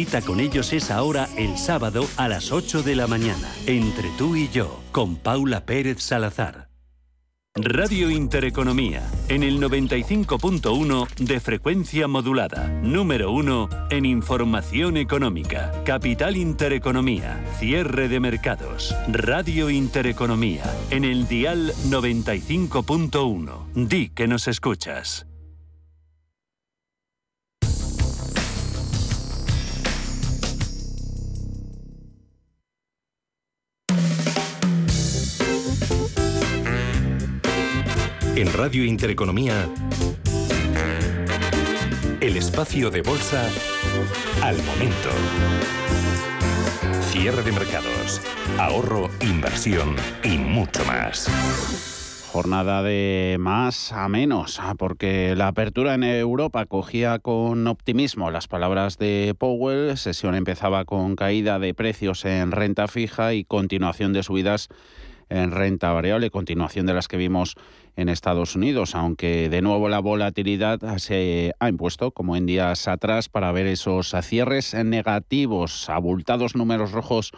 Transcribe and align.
cita 0.00 0.22
con 0.22 0.40
ellos 0.40 0.72
es 0.72 0.90
ahora 0.90 1.28
el 1.36 1.58
sábado 1.58 2.06
a 2.16 2.26
las 2.26 2.52
8 2.52 2.82
de 2.82 2.96
la 2.96 3.06
mañana, 3.06 3.52
entre 3.66 4.08
tú 4.16 4.34
y 4.34 4.48
yo, 4.48 4.80
con 4.92 5.16
Paula 5.16 5.66
Pérez 5.66 6.02
Salazar. 6.02 6.70
Radio 7.54 8.08
Intereconomía, 8.08 9.02
en 9.28 9.42
el 9.42 9.60
95.1 9.60 11.06
de 11.16 11.38
frecuencia 11.38 12.08
modulada, 12.08 12.68
número 12.82 13.30
1 13.32 13.68
en 13.90 14.06
información 14.06 14.96
económica, 14.96 15.82
Capital 15.84 16.38
Intereconomía, 16.38 17.44
cierre 17.58 18.08
de 18.08 18.20
mercados, 18.20 18.96
Radio 19.06 19.68
Intereconomía, 19.68 20.64
en 20.88 21.04
el 21.04 21.28
dial 21.28 21.74
95.1. 21.90 23.66
Di 23.74 24.08
que 24.08 24.26
nos 24.26 24.48
escuchas. 24.48 25.26
En 38.40 38.50
Radio 38.54 38.86
Intereconomía, 38.86 39.68
el 42.22 42.38
espacio 42.38 42.90
de 42.90 43.02
bolsa 43.02 43.46
al 44.40 44.56
momento. 44.62 45.10
Cierre 47.02 47.42
de 47.42 47.52
mercados, 47.52 48.22
ahorro, 48.56 49.10
inversión 49.20 49.94
y 50.24 50.38
mucho 50.38 50.82
más. 50.86 51.28
Jornada 52.32 52.82
de 52.82 53.36
más 53.38 53.92
a 53.92 54.08
menos, 54.08 54.58
porque 54.78 55.34
la 55.36 55.48
apertura 55.48 55.92
en 55.92 56.04
Europa 56.04 56.64
cogía 56.64 57.18
con 57.18 57.66
optimismo 57.66 58.30
las 58.30 58.48
palabras 58.48 58.96
de 58.96 59.34
Powell, 59.36 59.98
sesión 59.98 60.34
empezaba 60.34 60.86
con 60.86 61.14
caída 61.14 61.58
de 61.58 61.74
precios 61.74 62.24
en 62.24 62.52
renta 62.52 62.88
fija 62.88 63.34
y 63.34 63.44
continuación 63.44 64.14
de 64.14 64.22
subidas 64.22 64.70
en 65.30 65.52
renta 65.52 65.92
variable, 65.92 66.30
continuación 66.30 66.86
de 66.86 66.94
las 66.94 67.08
que 67.08 67.16
vimos 67.16 67.54
en 67.96 68.08
Estados 68.08 68.56
Unidos, 68.56 68.94
aunque 68.94 69.48
de 69.48 69.62
nuevo 69.62 69.88
la 69.88 70.00
volatilidad 70.00 70.80
se 70.98 71.52
ha 71.58 71.68
impuesto, 71.68 72.10
como 72.10 72.36
en 72.36 72.46
días 72.46 72.88
atrás, 72.88 73.28
para 73.28 73.52
ver 73.52 73.66
esos 73.66 74.14
cierres 74.22 74.74
negativos, 74.74 75.88
abultados 75.88 76.54
números 76.54 76.92
rojos 76.92 77.32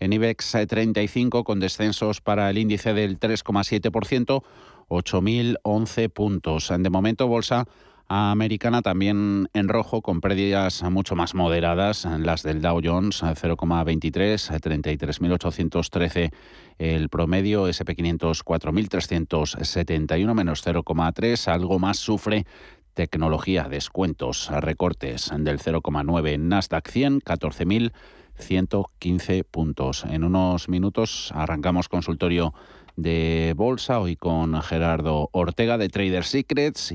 en 0.00 0.12
IBEX 0.12 0.56
35 0.68 1.44
con 1.44 1.60
descensos 1.60 2.20
para 2.20 2.50
el 2.50 2.58
índice 2.58 2.92
del 2.92 3.18
3,7%, 3.18 4.42
8.011 4.88 6.10
puntos. 6.10 6.72
De 6.76 6.90
momento, 6.90 7.26
bolsa 7.26 7.66
americana 8.08 8.82
también 8.82 9.48
en 9.52 9.68
rojo 9.68 10.02
con 10.02 10.20
pérdidas 10.20 10.82
mucho 10.84 11.16
más 11.16 11.34
moderadas, 11.34 12.04
las 12.04 12.42
del 12.42 12.62
Dow 12.62 12.80
Jones 12.82 13.22
0,23, 13.22 14.60
33.813 14.60 16.32
el 16.78 17.08
promedio, 17.08 17.68
SP500 17.68 18.44
4.371 18.44 20.34
menos 20.34 20.66
0,3, 20.66 21.48
algo 21.48 21.78
más 21.78 21.98
sufre 21.98 22.46
tecnología, 22.94 23.68
descuentos, 23.68 24.50
recortes 24.50 25.30
del 25.36 25.58
0,9 25.58 26.38
Nasdaq 26.38 26.88
100, 26.88 27.20
14.115 27.20 29.44
puntos. 29.44 30.04
En 30.08 30.24
unos 30.24 30.68
minutos 30.68 31.32
arrancamos 31.34 31.88
consultorio 31.88 32.54
de 32.96 33.52
bolsa, 33.54 34.00
hoy 34.00 34.16
con 34.16 34.60
Gerardo 34.62 35.28
Ortega 35.32 35.76
de 35.76 35.90
Trader 35.90 36.24
Secrets 36.24 36.94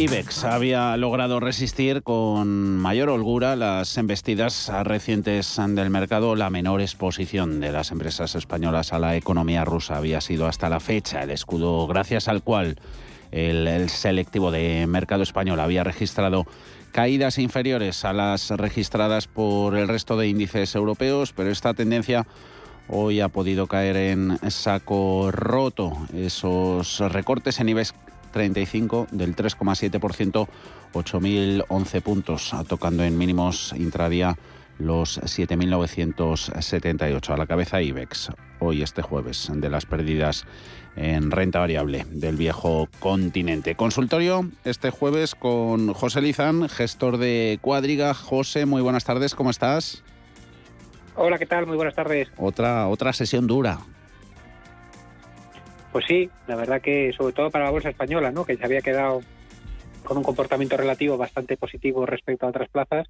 IBEX 0.00 0.44
había 0.44 0.96
logrado 0.96 1.40
resistir 1.40 2.02
con 2.02 2.78
mayor 2.78 3.10
holgura 3.10 3.54
las 3.54 3.98
embestidas 3.98 4.72
recientes 4.82 5.60
del 5.68 5.90
mercado. 5.90 6.36
La 6.36 6.48
menor 6.48 6.80
exposición 6.80 7.60
de 7.60 7.70
las 7.70 7.90
empresas 7.90 8.34
españolas 8.34 8.94
a 8.94 8.98
la 8.98 9.14
economía 9.16 9.66
rusa 9.66 9.98
había 9.98 10.22
sido 10.22 10.46
hasta 10.46 10.70
la 10.70 10.80
fecha 10.80 11.22
el 11.22 11.30
escudo 11.30 11.86
gracias 11.86 12.28
al 12.28 12.42
cual 12.42 12.78
el, 13.30 13.90
selectivo 13.90 14.50
de 14.50 14.86
mercado 14.86 15.22
español 15.22 15.60
había 15.60 15.84
registrado 15.84 16.46
caídas 16.92 17.36
inferiores 17.36 18.06
a 18.06 18.14
las 18.14 18.48
registradas 18.48 19.26
por 19.26 19.76
el 19.76 19.86
resto 19.86 20.16
de 20.16 20.28
índices 20.28 20.74
europeos, 20.74 21.34
pero 21.34 21.50
esta 21.50 21.74
tendencia 21.74 22.26
hoy 22.88 23.20
ha 23.20 23.28
podido 23.28 23.66
caer 23.66 23.96
en 23.98 24.38
saco 24.50 25.30
roto. 25.30 25.92
Esos 26.14 27.00
recortes 27.00 27.60
en 27.60 27.68
IBEX 27.68 27.92
35 28.30 29.08
del 29.10 29.36
3,7%, 29.36 30.48
8.011 30.92 32.02
puntos, 32.02 32.54
tocando 32.68 33.04
en 33.04 33.18
mínimos 33.18 33.74
intradía 33.76 34.36
los 34.80 35.20
7.978. 35.20 37.30
A 37.30 37.36
la 37.36 37.46
cabeza 37.46 37.82
IBEX, 37.82 38.30
hoy 38.58 38.82
este 38.82 39.02
jueves, 39.02 39.52
de 39.54 39.70
las 39.70 39.86
pérdidas 39.86 40.44
en 40.96 41.30
renta 41.30 41.60
variable 41.60 42.04
del 42.10 42.36
viejo 42.36 42.88
continente. 42.98 43.76
Consultorio 43.76 44.50
este 44.64 44.90
jueves 44.90 45.34
con 45.34 45.92
José 45.92 46.22
Lizán, 46.22 46.68
gestor 46.68 47.18
de 47.18 47.58
Cuadriga. 47.60 48.14
José, 48.14 48.66
muy 48.66 48.82
buenas 48.82 49.04
tardes, 49.04 49.34
¿cómo 49.34 49.50
estás? 49.50 50.02
Hola, 51.16 51.38
¿qué 51.38 51.46
tal? 51.46 51.66
Muy 51.66 51.76
buenas 51.76 51.94
tardes. 51.94 52.28
Otra, 52.36 52.86
otra 52.88 53.12
sesión 53.12 53.46
dura. 53.46 53.78
Pues 55.92 56.04
sí, 56.06 56.30
la 56.46 56.56
verdad 56.56 56.80
que 56.80 57.12
sobre 57.12 57.32
todo 57.32 57.50
para 57.50 57.64
la 57.64 57.70
bolsa 57.70 57.90
española, 57.90 58.30
¿no? 58.30 58.44
que 58.44 58.56
se 58.56 58.64
había 58.64 58.80
quedado 58.80 59.22
con 60.04 60.16
un 60.16 60.22
comportamiento 60.22 60.76
relativo 60.76 61.16
bastante 61.16 61.56
positivo 61.56 62.06
respecto 62.06 62.46
a 62.46 62.50
otras 62.50 62.68
plazas 62.68 63.08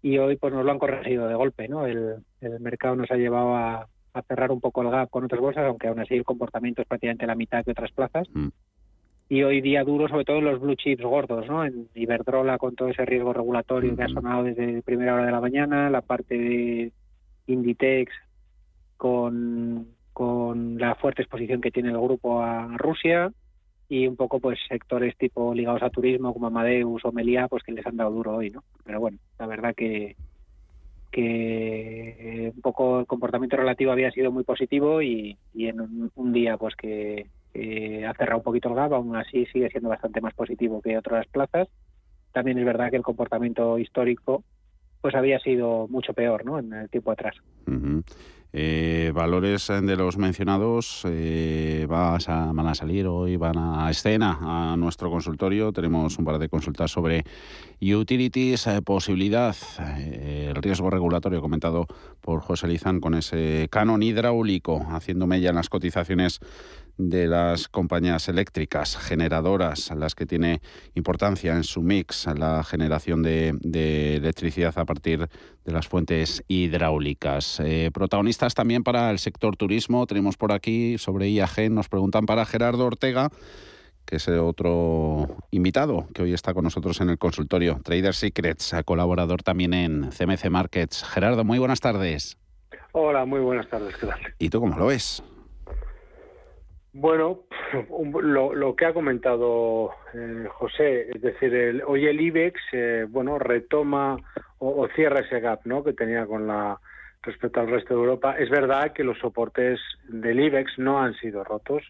y 0.00 0.18
hoy 0.18 0.36
pues 0.36 0.52
nos 0.54 0.64
lo 0.64 0.70
han 0.70 0.78
corregido 0.78 1.26
de 1.26 1.34
golpe. 1.34 1.68
¿no? 1.68 1.86
El, 1.86 2.22
mercado 2.60 2.94
nos 2.94 3.10
ha 3.10 3.16
llevado 3.16 3.56
a, 3.56 3.88
cerrar 4.26 4.50
un 4.50 4.60
poco 4.60 4.82
el 4.82 4.90
gap 4.90 5.10
con 5.10 5.24
otras 5.24 5.40
bolsas, 5.40 5.64
aunque 5.64 5.86
aún 5.86 6.00
así 6.00 6.14
el 6.14 6.24
comportamiento 6.24 6.82
es 6.82 6.88
prácticamente 6.88 7.26
la 7.26 7.36
mitad 7.36 7.64
que 7.64 7.70
otras 7.70 7.92
plazas. 7.92 8.28
Mm. 8.32 8.48
Y 9.30 9.42
hoy 9.42 9.60
día 9.60 9.84
duro, 9.84 10.08
sobre 10.08 10.24
todo 10.24 10.38
en 10.38 10.46
los 10.46 10.60
blue 10.60 10.74
chips 10.74 11.04
gordos, 11.04 11.46
¿no? 11.46 11.64
En 11.64 11.88
Iberdrola 11.94 12.58
con 12.58 12.74
todo 12.74 12.88
ese 12.88 13.04
riesgo 13.04 13.32
regulatorio 13.32 13.94
que 13.94 14.02
ha 14.02 14.08
mm. 14.08 14.14
sonado 14.14 14.42
desde 14.44 14.82
primera 14.82 15.14
hora 15.14 15.26
de 15.26 15.32
la 15.32 15.40
mañana, 15.40 15.90
la 15.90 16.00
parte 16.00 16.36
de 16.36 16.92
Inditex 17.46 18.12
con 18.96 19.86
con 20.18 20.78
la 20.78 20.96
fuerte 20.96 21.22
exposición 21.22 21.60
que 21.60 21.70
tiene 21.70 21.90
el 21.90 22.00
grupo 22.00 22.42
a 22.42 22.76
Rusia 22.76 23.30
y 23.88 24.08
un 24.08 24.16
poco 24.16 24.40
pues 24.40 24.58
sectores 24.68 25.16
tipo 25.16 25.54
ligados 25.54 25.80
a 25.84 25.90
turismo 25.90 26.32
como 26.34 26.48
Amadeus 26.48 27.04
o 27.04 27.12
Melia 27.12 27.46
pues 27.46 27.62
que 27.62 27.70
les 27.70 27.86
han 27.86 27.96
dado 27.96 28.10
duro 28.10 28.34
hoy, 28.34 28.50
¿no? 28.50 28.64
Pero 28.84 28.98
bueno, 28.98 29.18
la 29.38 29.46
verdad 29.46 29.76
que 29.76 30.16
que 31.12 32.52
un 32.52 32.60
poco 32.60 32.98
el 32.98 33.06
comportamiento 33.06 33.56
relativo 33.56 33.92
había 33.92 34.10
sido 34.10 34.32
muy 34.32 34.42
positivo 34.42 35.00
y, 35.02 35.38
en 35.54 36.10
un, 36.16 36.32
día 36.32 36.56
pues 36.56 36.74
que, 36.74 37.28
ha 38.04 38.14
cerrado 38.14 38.38
un 38.38 38.44
poquito 38.44 38.70
el 38.70 38.74
gap, 38.74 38.94
aún 38.94 39.14
así 39.14 39.46
sigue 39.46 39.70
siendo 39.70 39.88
bastante 39.88 40.20
más 40.20 40.34
positivo 40.34 40.82
que 40.82 40.98
otras 40.98 41.28
plazas. 41.28 41.68
También 42.32 42.58
es 42.58 42.64
verdad 42.64 42.90
que 42.90 42.96
el 42.96 43.04
comportamiento 43.04 43.78
histórico 43.78 44.42
pues 45.00 45.14
había 45.14 45.38
sido 45.38 45.86
mucho 45.86 46.12
peor, 46.12 46.44
¿no? 46.44 46.58
En 46.58 46.72
el 46.72 46.90
tiempo 46.90 47.12
atrás. 47.12 47.36
Eh, 48.52 49.12
valores 49.14 49.66
de 49.68 49.96
los 49.96 50.16
mencionados 50.16 51.02
eh, 51.04 51.86
van 51.88 52.58
a 52.66 52.74
salir 52.74 53.06
hoy, 53.06 53.36
van 53.36 53.58
a 53.58 53.90
escena 53.90 54.38
a 54.40 54.76
nuestro 54.76 55.10
consultorio. 55.10 55.70
Tenemos 55.72 56.18
un 56.18 56.24
par 56.24 56.38
de 56.38 56.48
consultas 56.48 56.90
sobre 56.90 57.24
utilities, 57.80 58.66
eh, 58.66 58.80
posibilidad, 58.80 59.54
el 59.98 60.54
riesgo 60.54 60.88
regulatorio 60.88 61.42
comentado 61.42 61.86
por 62.22 62.40
José 62.40 62.68
Lizán 62.68 63.00
con 63.00 63.14
ese 63.14 63.68
canon 63.70 64.02
hidráulico, 64.02 64.86
haciendo 64.90 65.26
mella 65.26 65.50
en 65.50 65.56
las 65.56 65.68
cotizaciones 65.68 66.40
de 66.98 67.28
las 67.28 67.68
compañías 67.68 68.28
eléctricas, 68.28 68.98
generadoras, 68.98 69.90
las 69.96 70.14
que 70.14 70.26
tiene 70.26 70.60
importancia 70.94 71.54
en 71.54 71.64
su 71.64 71.80
mix 71.82 72.26
la 72.36 72.62
generación 72.64 73.22
de, 73.22 74.16
electricidad 74.16 74.76
a 74.78 74.84
partir 74.84 75.28
de 75.64 75.72
las 75.72 75.88
fuentes 75.88 76.42
hidráulicas. 76.48 77.60
Eh, 77.60 77.90
protagonistas 77.94 78.54
también 78.54 78.82
para 78.82 79.10
el 79.10 79.18
sector 79.18 79.56
turismo. 79.56 80.06
Tenemos 80.06 80.36
por 80.36 80.52
aquí 80.52 80.98
sobre 80.98 81.30
IAG, 81.30 81.70
nos 81.70 81.88
preguntan 81.88 82.26
para 82.26 82.44
Gerardo 82.44 82.84
Ortega 82.84 83.30
que 84.04 84.16
es 84.16 84.26
otro 84.26 85.36
invitado 85.50 86.08
que 86.14 86.22
hoy 86.22 86.32
está 86.32 86.54
con 86.54 86.64
nosotros 86.64 86.98
en 87.02 87.10
el 87.10 87.18
consultorio, 87.18 87.78
Trader 87.84 88.14
Secrets, 88.14 88.74
colaborador 88.86 89.42
también 89.42 89.74
en 89.74 90.08
CMC 90.08 90.48
Markets. 90.48 91.04
Gerardo, 91.04 91.44
muy 91.44 91.58
buenas 91.58 91.80
tardes. 91.80 92.38
Hola, 92.92 93.26
muy 93.26 93.40
buenas 93.40 93.68
tardes, 93.68 93.94
¿qué 93.98 94.06
tal? 94.06 94.18
¿Y 94.38 94.48
tú 94.48 94.60
cómo 94.60 94.78
lo 94.78 94.86
ves? 94.86 95.22
Bueno, 97.00 97.44
lo, 98.22 98.74
que 98.74 98.84
ha 98.84 98.92
comentado 98.92 99.92
eh, 100.14 100.48
José, 100.50 101.08
es 101.14 101.22
decir, 101.22 101.80
hoy 101.86 102.06
el 102.06 102.20
IBEX, 102.20 102.60
eh, 102.72 103.06
bueno, 103.08 103.38
retoma 103.38 104.16
o, 104.58 104.88
cierra 104.96 105.20
ese 105.20 105.38
gap, 105.38 105.60
¿no? 105.64 105.84
Que 105.84 105.92
tenía 105.92 106.26
con 106.26 106.48
la 106.48 106.80
respecto 107.22 107.60
al 107.60 107.68
resto 107.68 107.94
de 107.94 108.00
Europa. 108.00 108.34
Es 108.36 108.50
verdad 108.50 108.92
que 108.92 109.04
los 109.04 109.16
soportes 109.18 109.78
del 110.08 110.40
IBEX 110.40 110.76
no 110.78 111.00
han 111.00 111.14
sido 111.14 111.44
rotos 111.44 111.84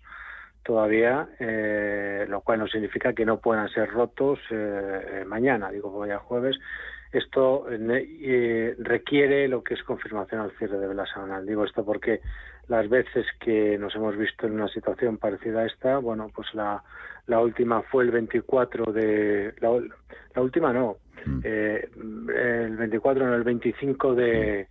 todavía, 0.62 1.26
eh, 1.38 2.26
lo 2.28 2.42
cual 2.42 2.58
no 2.58 2.66
significa 2.66 3.14
que 3.14 3.24
no 3.24 3.40
puedan 3.40 3.70
ser 3.70 3.88
rotos 3.88 4.38
mañana, 5.26 5.70
digo, 5.70 5.90
hoy 5.90 6.10
a 6.10 6.18
jueves. 6.18 6.58
Esto 7.10 7.66
requiere 8.78 9.48
lo 9.48 9.64
que 9.64 9.72
es 9.72 9.82
confirmación 9.82 10.42
al 10.42 10.50
cierre 10.58 10.76
de 10.78 10.94
la 10.94 11.06
semanal. 11.06 11.46
Digo 11.46 11.64
esto 11.64 11.82
porque 11.82 12.20
las 12.68 12.88
veces 12.88 13.26
que 13.40 13.78
nos 13.78 13.94
hemos 13.94 14.16
visto 14.16 14.46
en 14.46 14.54
una 14.54 14.68
situación 14.68 15.16
parecida 15.16 15.60
a 15.60 15.66
esta, 15.66 15.98
bueno, 15.98 16.30
pues 16.34 16.48
la, 16.54 16.82
la 17.26 17.40
última 17.40 17.82
fue 17.82 18.04
el 18.04 18.10
24 18.10 18.92
de... 18.92 19.54
La, 19.60 20.40
última 20.42 20.72
no, 20.72 20.96
mm. 21.26 21.40
eh, 21.42 21.88
el 21.96 22.76
24, 22.76 23.26
no, 23.26 23.34
el 23.34 23.42
25 23.42 24.14
de 24.14 24.68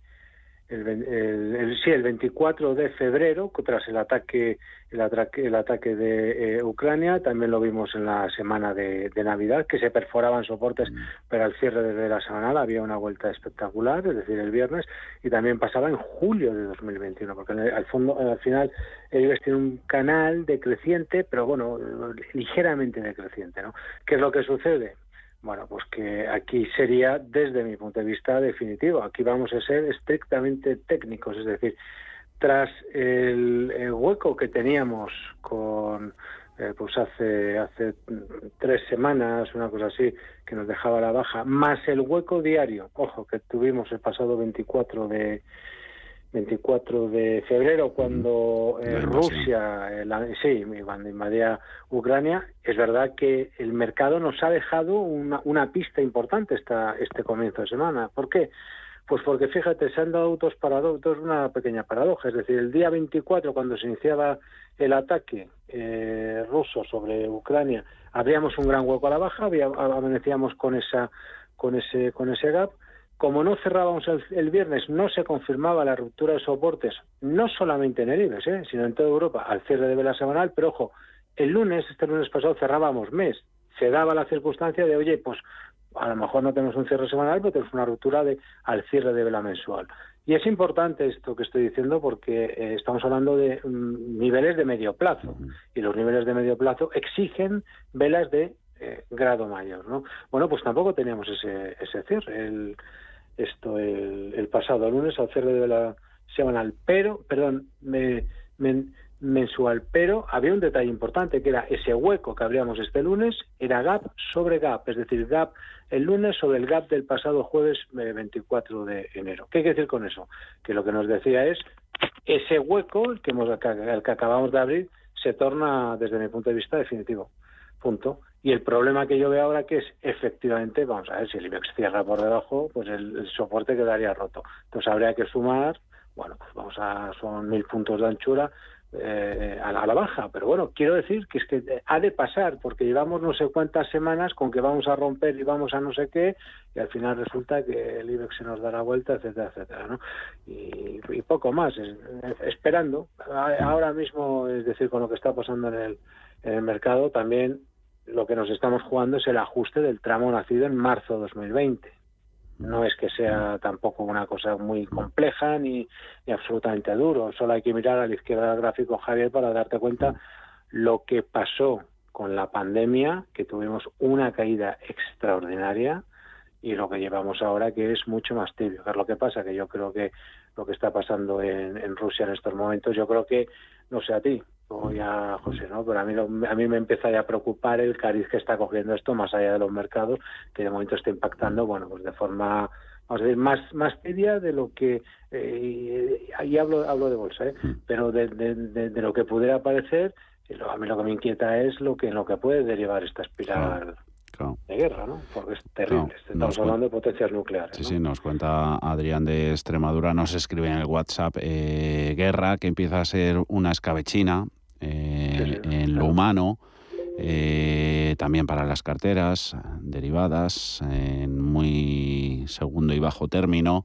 el, 0.68 1.78
sí, 1.82 1.90
el 1.90 2.02
24 2.02 2.74
de 2.74 2.90
febrero, 2.90 3.50
tras 3.64 3.86
el 3.88 3.96
ataque 3.96 4.58
el 4.90 5.02
ataque, 5.02 5.46
el 5.46 5.54
ataque 5.54 5.94
de 5.94 6.56
eh, 6.56 6.62
Ucrania, 6.62 7.20
también 7.22 7.50
lo 7.50 7.60
vimos 7.60 7.94
en 7.94 8.06
la 8.06 8.30
semana 8.30 8.72
de, 8.72 9.10
Navidad, 9.16 9.66
que 9.66 9.78
se 9.78 9.90
perforaban 9.90 10.44
soportes, 10.44 10.90
mm. 10.90 10.96
pero 11.28 11.44
al 11.44 11.54
cierre 11.56 11.82
de 11.82 12.08
la 12.08 12.20
semana 12.20 12.58
había 12.58 12.82
una 12.82 12.96
vuelta 12.96 13.30
espectacular, 13.30 14.06
es 14.06 14.16
decir, 14.16 14.38
el 14.38 14.50
viernes, 14.50 14.86
y 15.22 15.28
también 15.28 15.58
pasaba 15.58 15.88
en 15.90 15.96
julio 15.96 16.54
de 16.54 16.64
2021, 16.64 17.34
porque 17.34 17.52
al, 17.52 17.84
fondo, 17.86 18.18
al 18.18 18.38
final 18.38 18.70
ellos 19.10 19.38
tiene 19.44 19.58
un 19.58 19.80
canal 19.86 20.46
decreciente, 20.46 21.24
pero 21.24 21.46
bueno, 21.46 21.78
ligeramente 22.32 23.00
decreciente, 23.00 23.60
¿no? 23.62 23.74
¿Qué 24.06 24.14
es 24.14 24.20
lo 24.20 24.32
que 24.32 24.42
sucede? 24.42 24.94
Bueno, 25.42 25.66
pues 25.68 25.84
que 25.90 26.26
aquí 26.26 26.66
sería, 26.76 27.18
desde 27.18 27.62
mi 27.62 27.76
punto 27.76 28.00
de 28.00 28.06
vista, 28.06 28.40
definitivo. 28.40 29.02
Aquí 29.02 29.22
vamos 29.22 29.52
a 29.52 29.60
ser 29.60 29.84
estrictamente 29.84 30.76
técnicos, 30.76 31.36
es 31.36 31.44
decir, 31.44 31.76
tras 32.38 32.70
el, 32.92 33.72
hueco 33.92 34.36
que 34.36 34.48
teníamos 34.48 35.12
con, 35.40 36.12
eh, 36.58 36.74
pues 36.76 36.96
hace, 36.98 37.58
hace 37.58 37.94
tres 38.58 38.82
semanas, 38.88 39.54
una 39.54 39.68
cosa 39.68 39.86
así, 39.86 40.12
que 40.44 40.56
nos 40.56 40.66
dejaba 40.66 41.00
la 41.00 41.12
baja, 41.12 41.44
más 41.44 41.86
el 41.86 42.00
hueco 42.00 42.42
diario, 42.42 42.90
ojo, 42.94 43.24
que 43.26 43.38
tuvimos 43.38 43.90
el 43.92 44.00
pasado 44.00 44.36
24 44.36 45.06
de, 45.06 45.42
24 46.32 47.08
de 47.08 47.42
febrero 47.48 47.90
cuando 47.94 48.78
eh, 48.82 49.00
Rusia, 49.00 50.02
eh, 50.02 50.34
sí, 50.42 50.64
cuando 50.84 51.08
invadía 51.08 51.58
Ucrania, 51.90 52.46
es 52.62 52.76
verdad 52.76 53.14
que 53.16 53.50
el 53.58 53.72
mercado 53.72 54.20
nos 54.20 54.42
ha 54.42 54.50
dejado 54.50 55.00
una, 55.00 55.40
una 55.44 55.72
pista 55.72 56.02
importante 56.02 56.54
esta, 56.54 56.96
este 56.98 57.24
comienzo 57.24 57.62
de 57.62 57.68
semana. 57.68 58.10
¿Por 58.14 58.28
qué? 58.28 58.50
Pues 59.08 59.22
porque 59.24 59.48
fíjate, 59.48 59.88
se 59.90 60.00
han 60.02 60.12
dado 60.12 60.36
dos 60.36 60.54
paradojas, 60.56 61.16
una 61.18 61.48
pequeña 61.48 61.82
paradoja. 61.84 62.28
Es 62.28 62.34
decir, 62.34 62.58
el 62.58 62.70
día 62.70 62.90
24, 62.90 63.54
cuando 63.54 63.78
se 63.78 63.86
iniciaba 63.86 64.38
el 64.76 64.92
ataque 64.92 65.48
eh, 65.68 66.44
ruso 66.50 66.84
sobre 66.84 67.26
Ucrania, 67.26 67.84
abríamos 68.12 68.58
un 68.58 68.68
gran 68.68 68.86
hueco 68.86 69.06
a 69.06 69.10
la 69.10 69.18
baja, 69.18 69.46
había, 69.46 69.64
amanecíamos 69.64 70.54
con 70.56 70.74
esa, 70.74 71.10
con 71.56 71.74
ese, 71.74 72.12
con 72.12 72.30
ese 72.30 72.50
gap. 72.50 72.70
Como 73.18 73.44
no 73.44 73.56
cerrábamos 73.56 74.04
el, 74.30 74.50
viernes, 74.50 74.88
no 74.88 75.08
se 75.08 75.24
confirmaba 75.24 75.84
la 75.84 75.96
ruptura 75.96 76.34
de 76.34 76.40
soportes, 76.40 76.94
no 77.20 77.48
solamente 77.48 78.02
en 78.02 78.10
el 78.10 78.22
IBEX, 78.22 78.46
¿eh? 78.46 78.62
sino 78.70 78.84
en 78.84 78.94
toda 78.94 79.08
Europa, 79.08 79.42
al 79.42 79.60
cierre 79.62 79.88
de 79.88 79.96
vela 79.96 80.14
semanal. 80.14 80.52
Pero 80.54 80.68
ojo, 80.68 80.92
el 81.36 81.50
lunes, 81.50 81.84
este 81.90 82.06
lunes 82.06 82.30
pasado, 82.30 82.54
cerrábamos 82.54 83.12
mes. 83.12 83.36
Se 83.78 83.90
daba 83.90 84.14
la 84.14 84.24
circunstancia 84.26 84.86
de, 84.86 84.96
oye, 84.96 85.18
pues 85.18 85.38
a 85.96 86.08
lo 86.08 86.16
mejor 86.16 86.42
no 86.44 86.54
tenemos 86.54 86.76
un 86.76 86.86
cierre 86.86 87.08
semanal, 87.08 87.40
pero 87.40 87.52
tenemos 87.52 87.74
una 87.74 87.84
ruptura 87.84 88.22
de, 88.22 88.38
al 88.64 88.84
cierre 88.84 89.12
de 89.12 89.24
vela 89.24 89.42
mensual. 89.42 89.88
Y 90.24 90.34
es 90.34 90.46
importante 90.46 91.06
esto 91.06 91.34
que 91.34 91.42
estoy 91.42 91.70
diciendo 91.70 92.00
porque 92.00 92.44
eh, 92.44 92.74
estamos 92.74 93.02
hablando 93.02 93.36
de 93.36 93.60
mm, 93.64 94.18
niveles 94.18 94.56
de 94.56 94.64
medio 94.64 94.92
plazo 94.92 95.36
y 95.74 95.80
los 95.80 95.96
niveles 95.96 96.26
de 96.26 96.34
medio 96.34 96.56
plazo 96.56 96.90
exigen 96.92 97.64
velas 97.94 98.30
de 98.30 98.52
eh, 98.80 99.04
grado 99.10 99.48
mayor, 99.48 99.88
¿no? 99.88 100.04
Bueno, 100.30 100.48
pues 100.48 100.62
tampoco 100.62 100.94
teníamos 100.94 101.26
ese, 101.28 102.02
cierre 102.04 102.46
el, 102.46 102.76
esto 103.38 103.78
el, 103.78 104.48
pasado 104.50 104.90
lunes 104.90 105.18
al 105.18 105.28
cierre 105.30 105.52
de 105.52 105.60
vela 105.60 105.96
semanal, 106.34 106.74
pero, 106.84 107.20
perdón, 107.28 107.68
me, 107.80 108.26
me 108.58 108.84
mensual, 109.20 109.82
pero 109.90 110.26
había 110.30 110.52
un 110.52 110.60
detalle 110.60 110.88
importante 110.88 111.42
que 111.42 111.48
era 111.48 111.66
ese 111.68 111.92
hueco 111.92 112.34
que 112.34 112.44
abríamos 112.44 112.78
este 112.78 113.02
lunes 113.02 113.36
era 113.58 113.82
gap 113.82 114.02
sobre 114.32 114.58
gap, 114.58 114.88
es 114.88 114.96
decir, 114.96 115.26
gap 115.26 115.52
el 115.90 116.02
lunes 116.02 116.36
sobre 116.36 116.58
el 116.58 116.66
gap 116.66 116.88
del 116.88 117.04
pasado 117.04 117.42
jueves 117.44 117.78
24 117.92 118.88
eh, 118.90 119.08
de 119.12 119.20
enero. 119.20 119.46
¿Qué 119.50 119.60
quiere 119.62 119.70
decir 119.70 119.88
con 119.88 120.06
eso? 120.06 120.28
Que 120.62 120.74
lo 120.74 120.84
que 120.84 120.92
nos 120.92 121.08
decía 121.08 121.46
es 121.46 121.58
ese 122.26 122.58
hueco 122.58 123.10
el 123.10 123.20
que, 123.20 123.30
hemos, 123.30 123.48
el 123.48 124.02
que 124.02 124.10
acabamos 124.10 124.52
de 124.52 124.58
abrir 124.58 124.90
se 125.20 125.32
torna 125.32 125.96
desde 125.96 126.18
mi 126.18 126.28
punto 126.28 126.50
de 126.50 126.56
vista 126.56 126.76
definitivo. 126.76 127.30
Punto. 127.80 128.20
Y 128.48 128.52
el 128.52 128.62
problema 128.62 129.06
que 129.06 129.18
yo 129.18 129.28
veo 129.28 129.44
ahora 129.44 129.64
que 129.64 129.76
es 129.76 129.84
efectivamente, 130.00 130.86
vamos 130.86 131.10
a 131.10 131.18
ver, 131.18 131.30
si 131.30 131.36
el 131.36 131.44
IBEX 131.44 131.68
cierra 131.76 132.02
por 132.02 132.22
debajo, 132.22 132.70
pues 132.72 132.88
el, 132.88 133.28
soporte 133.36 133.76
quedaría 133.76 134.14
roto. 134.14 134.42
Entonces 134.64 134.90
habría 134.90 135.12
que 135.12 135.26
sumar, 135.26 135.78
bueno, 136.16 136.36
pues 136.38 136.54
vamos 136.54 136.74
a, 136.78 137.10
son 137.20 137.50
mil 137.50 137.64
puntos 137.64 138.00
de 138.00 138.06
anchura, 138.06 138.50
eh, 138.94 139.60
a, 139.62 139.70
la, 139.70 139.92
baja. 139.92 140.30
Pero 140.32 140.46
bueno, 140.46 140.70
quiero 140.74 140.94
decir 140.94 141.26
que 141.26 141.36
es 141.36 141.46
que 141.46 141.82
ha 141.84 142.00
de 142.00 142.10
pasar, 142.10 142.56
porque 142.62 142.86
llevamos 142.86 143.20
no 143.20 143.34
sé 143.34 143.48
cuántas 143.52 143.86
semanas 143.90 144.32
con 144.32 144.50
que 144.50 144.62
vamos 144.62 144.88
a 144.88 144.96
romper 144.96 145.38
y 145.38 145.42
vamos 145.42 145.74
a 145.74 145.80
no 145.82 145.92
sé 145.92 146.08
qué, 146.08 146.34
y 146.74 146.78
al 146.78 146.88
final 146.88 147.18
resulta 147.18 147.62
que 147.66 148.00
el 148.00 148.08
IBEX 148.08 148.34
se 148.38 148.44
nos 148.44 148.62
dará 148.62 148.80
vuelta, 148.80 149.12
etcétera, 149.12 149.48
etcétera. 149.48 149.88
¿no? 149.88 150.00
Y, 150.46 151.20
poco 151.20 151.52
más, 151.52 151.74
esperando. 152.46 153.08
Ahora 153.60 153.92
mismo, 153.92 154.48
es 154.48 154.64
decir, 154.64 154.88
con 154.88 155.02
lo 155.02 155.08
que 155.10 155.16
está 155.16 155.34
pasando 155.34 155.68
en 155.68 155.98
el 156.44 156.62
mercado, 156.62 157.10
también 157.10 157.60
lo 158.12 158.26
que 158.26 158.36
nos 158.36 158.50
estamos 158.50 158.82
jugando 158.82 159.18
es 159.18 159.26
el 159.26 159.36
ajuste 159.36 159.80
del 159.80 160.00
tramo 160.00 160.30
nacido 160.30 160.66
en 160.66 160.76
marzo 160.76 161.14
de 161.14 161.20
2020 161.20 161.98
no 162.58 162.84
es 162.84 162.94
que 162.96 163.08
sea 163.10 163.58
tampoco 163.58 164.02
una 164.04 164.26
cosa 164.26 164.56
muy 164.56 164.86
compleja 164.86 165.58
ni, 165.58 165.88
absolutamente 166.26 166.92
duro. 166.94 167.32
Solo 167.32 167.54
hay 167.54 167.62
que 167.62 167.72
mirar 167.72 167.98
a 167.98 168.06
la 168.06 168.14
izquierda 168.14 168.52
del 168.52 168.60
gráfico, 168.60 168.98
Javier, 168.98 169.30
para 169.30 169.52
darte 169.52 169.78
cuenta 169.78 170.14
lo 170.70 171.04
que 171.04 171.22
pasó 171.22 171.82
con 172.12 172.34
la 172.34 172.50
pandemia, 172.50 173.24
que 173.32 173.44
tuvimos 173.44 173.84
una 173.98 174.32
caída 174.32 174.76
extraordinaria, 174.88 176.02
y 176.60 176.74
lo 176.74 176.88
que 176.88 176.98
llevamos 176.98 177.40
ahora 177.40 177.70
que 177.70 177.92
es 177.92 178.08
mucho 178.08 178.34
más 178.34 178.52
tibio. 178.56 178.82
¿Qué 178.82 178.90
es 178.90 178.96
lo 178.96 179.06
que 179.06 179.14
pasa? 179.14 179.44
Que 179.44 179.54
yo 179.54 179.68
creo 179.68 179.92
que 179.92 180.10
lo 180.56 180.66
que 180.66 180.72
está 180.72 180.92
pasando 180.92 181.40
en, 181.40 181.76
en 181.76 181.94
Rusia 181.94 182.26
en 182.26 182.32
estos 182.32 182.52
momentos, 182.52 182.96
yo 182.96 183.06
creo 183.06 183.24
que, 183.24 183.46
no 183.90 184.00
sé 184.00 184.12
a 184.12 184.20
ti, 184.20 184.42
o 184.68 184.90
ya 184.92 185.38
José, 185.42 185.66
¿no? 185.68 185.84
Pero 185.84 186.00
a 186.00 186.04
mí, 186.04 186.14
a 186.14 186.54
mí 186.54 186.68
me 186.68 186.76
empieza 186.76 187.10
ya 187.10 187.20
a 187.20 187.26
preocupar 187.26 187.80
el 187.80 187.96
cariz 187.96 188.28
que 188.28 188.36
está 188.36 188.56
cogiendo 188.56 188.94
esto 188.94 189.14
más 189.14 189.32
allá 189.34 189.54
de 189.54 189.58
los 189.58 189.72
mercados, 189.72 190.18
que 190.54 190.64
de 190.64 190.70
momento 190.70 190.94
está 190.94 191.10
impactando, 191.10 191.66
bueno, 191.66 191.88
pues 191.88 192.04
de 192.04 192.12
forma 192.12 192.70
vamos 193.08 193.22
a 193.22 193.24
decir, 193.24 193.38
más, 193.38 193.74
más 193.74 194.00
tibia 194.02 194.38
de 194.38 194.52
lo 194.52 194.72
que, 194.74 195.02
eh, 195.30 196.28
ahí 196.36 196.58
hablo, 196.58 196.88
hablo 196.88 197.08
de 197.08 197.16
bolsa, 197.16 197.46
¿eh? 197.46 197.54
Mm. 197.62 197.70
pero 197.86 198.12
de, 198.12 198.28
de, 198.28 199.02
lo 199.02 199.12
que 199.14 199.24
pudiera 199.24 199.62
parecer, 199.62 200.14
a 200.68 200.76
mí 200.76 200.86
lo 200.86 200.96
que 200.96 201.02
me 201.04 201.12
inquieta 201.12 201.58
es 201.62 201.80
lo 201.80 201.96
que, 201.96 202.08
en 202.08 202.14
lo 202.14 202.26
que 202.26 202.36
puede 202.36 202.64
derivar 202.64 203.02
esta 203.02 203.22
espiral 203.22 203.96
de 204.68 204.76
guerra, 204.76 205.06
¿no? 205.06 205.20
Porque 205.34 205.54
es 205.54 205.64
terrible. 205.74 206.14
Estamos 206.28 206.58
hablando 206.58 206.86
de 206.86 206.90
potencias 206.90 207.32
nucleares. 207.32 207.76
Sí, 207.76 207.82
sí, 207.82 207.98
nos 207.98 208.20
cuenta 208.20 208.76
Adrián 208.76 209.24
de 209.24 209.50
Extremadura, 209.50 210.14
nos 210.14 210.34
escribe 210.34 210.68
en 210.68 210.78
el 210.78 210.84
WhatsApp, 210.84 211.36
eh, 211.40 212.14
guerra 212.16 212.56
que 212.58 212.68
empieza 212.68 213.00
a 213.00 213.04
ser 213.04 213.42
una 213.48 213.72
escabechina 213.72 214.46
eh, 214.80 215.60
en 215.64 215.94
lo 215.94 216.06
humano. 216.06 216.58
Eh, 217.20 218.14
también 218.16 218.46
para 218.46 218.64
las 218.64 218.84
carteras 218.84 219.56
derivadas 219.80 220.80
en 220.88 221.40
muy 221.40 222.44
segundo 222.46 222.94
y 222.94 223.00
bajo 223.00 223.26
término 223.26 223.84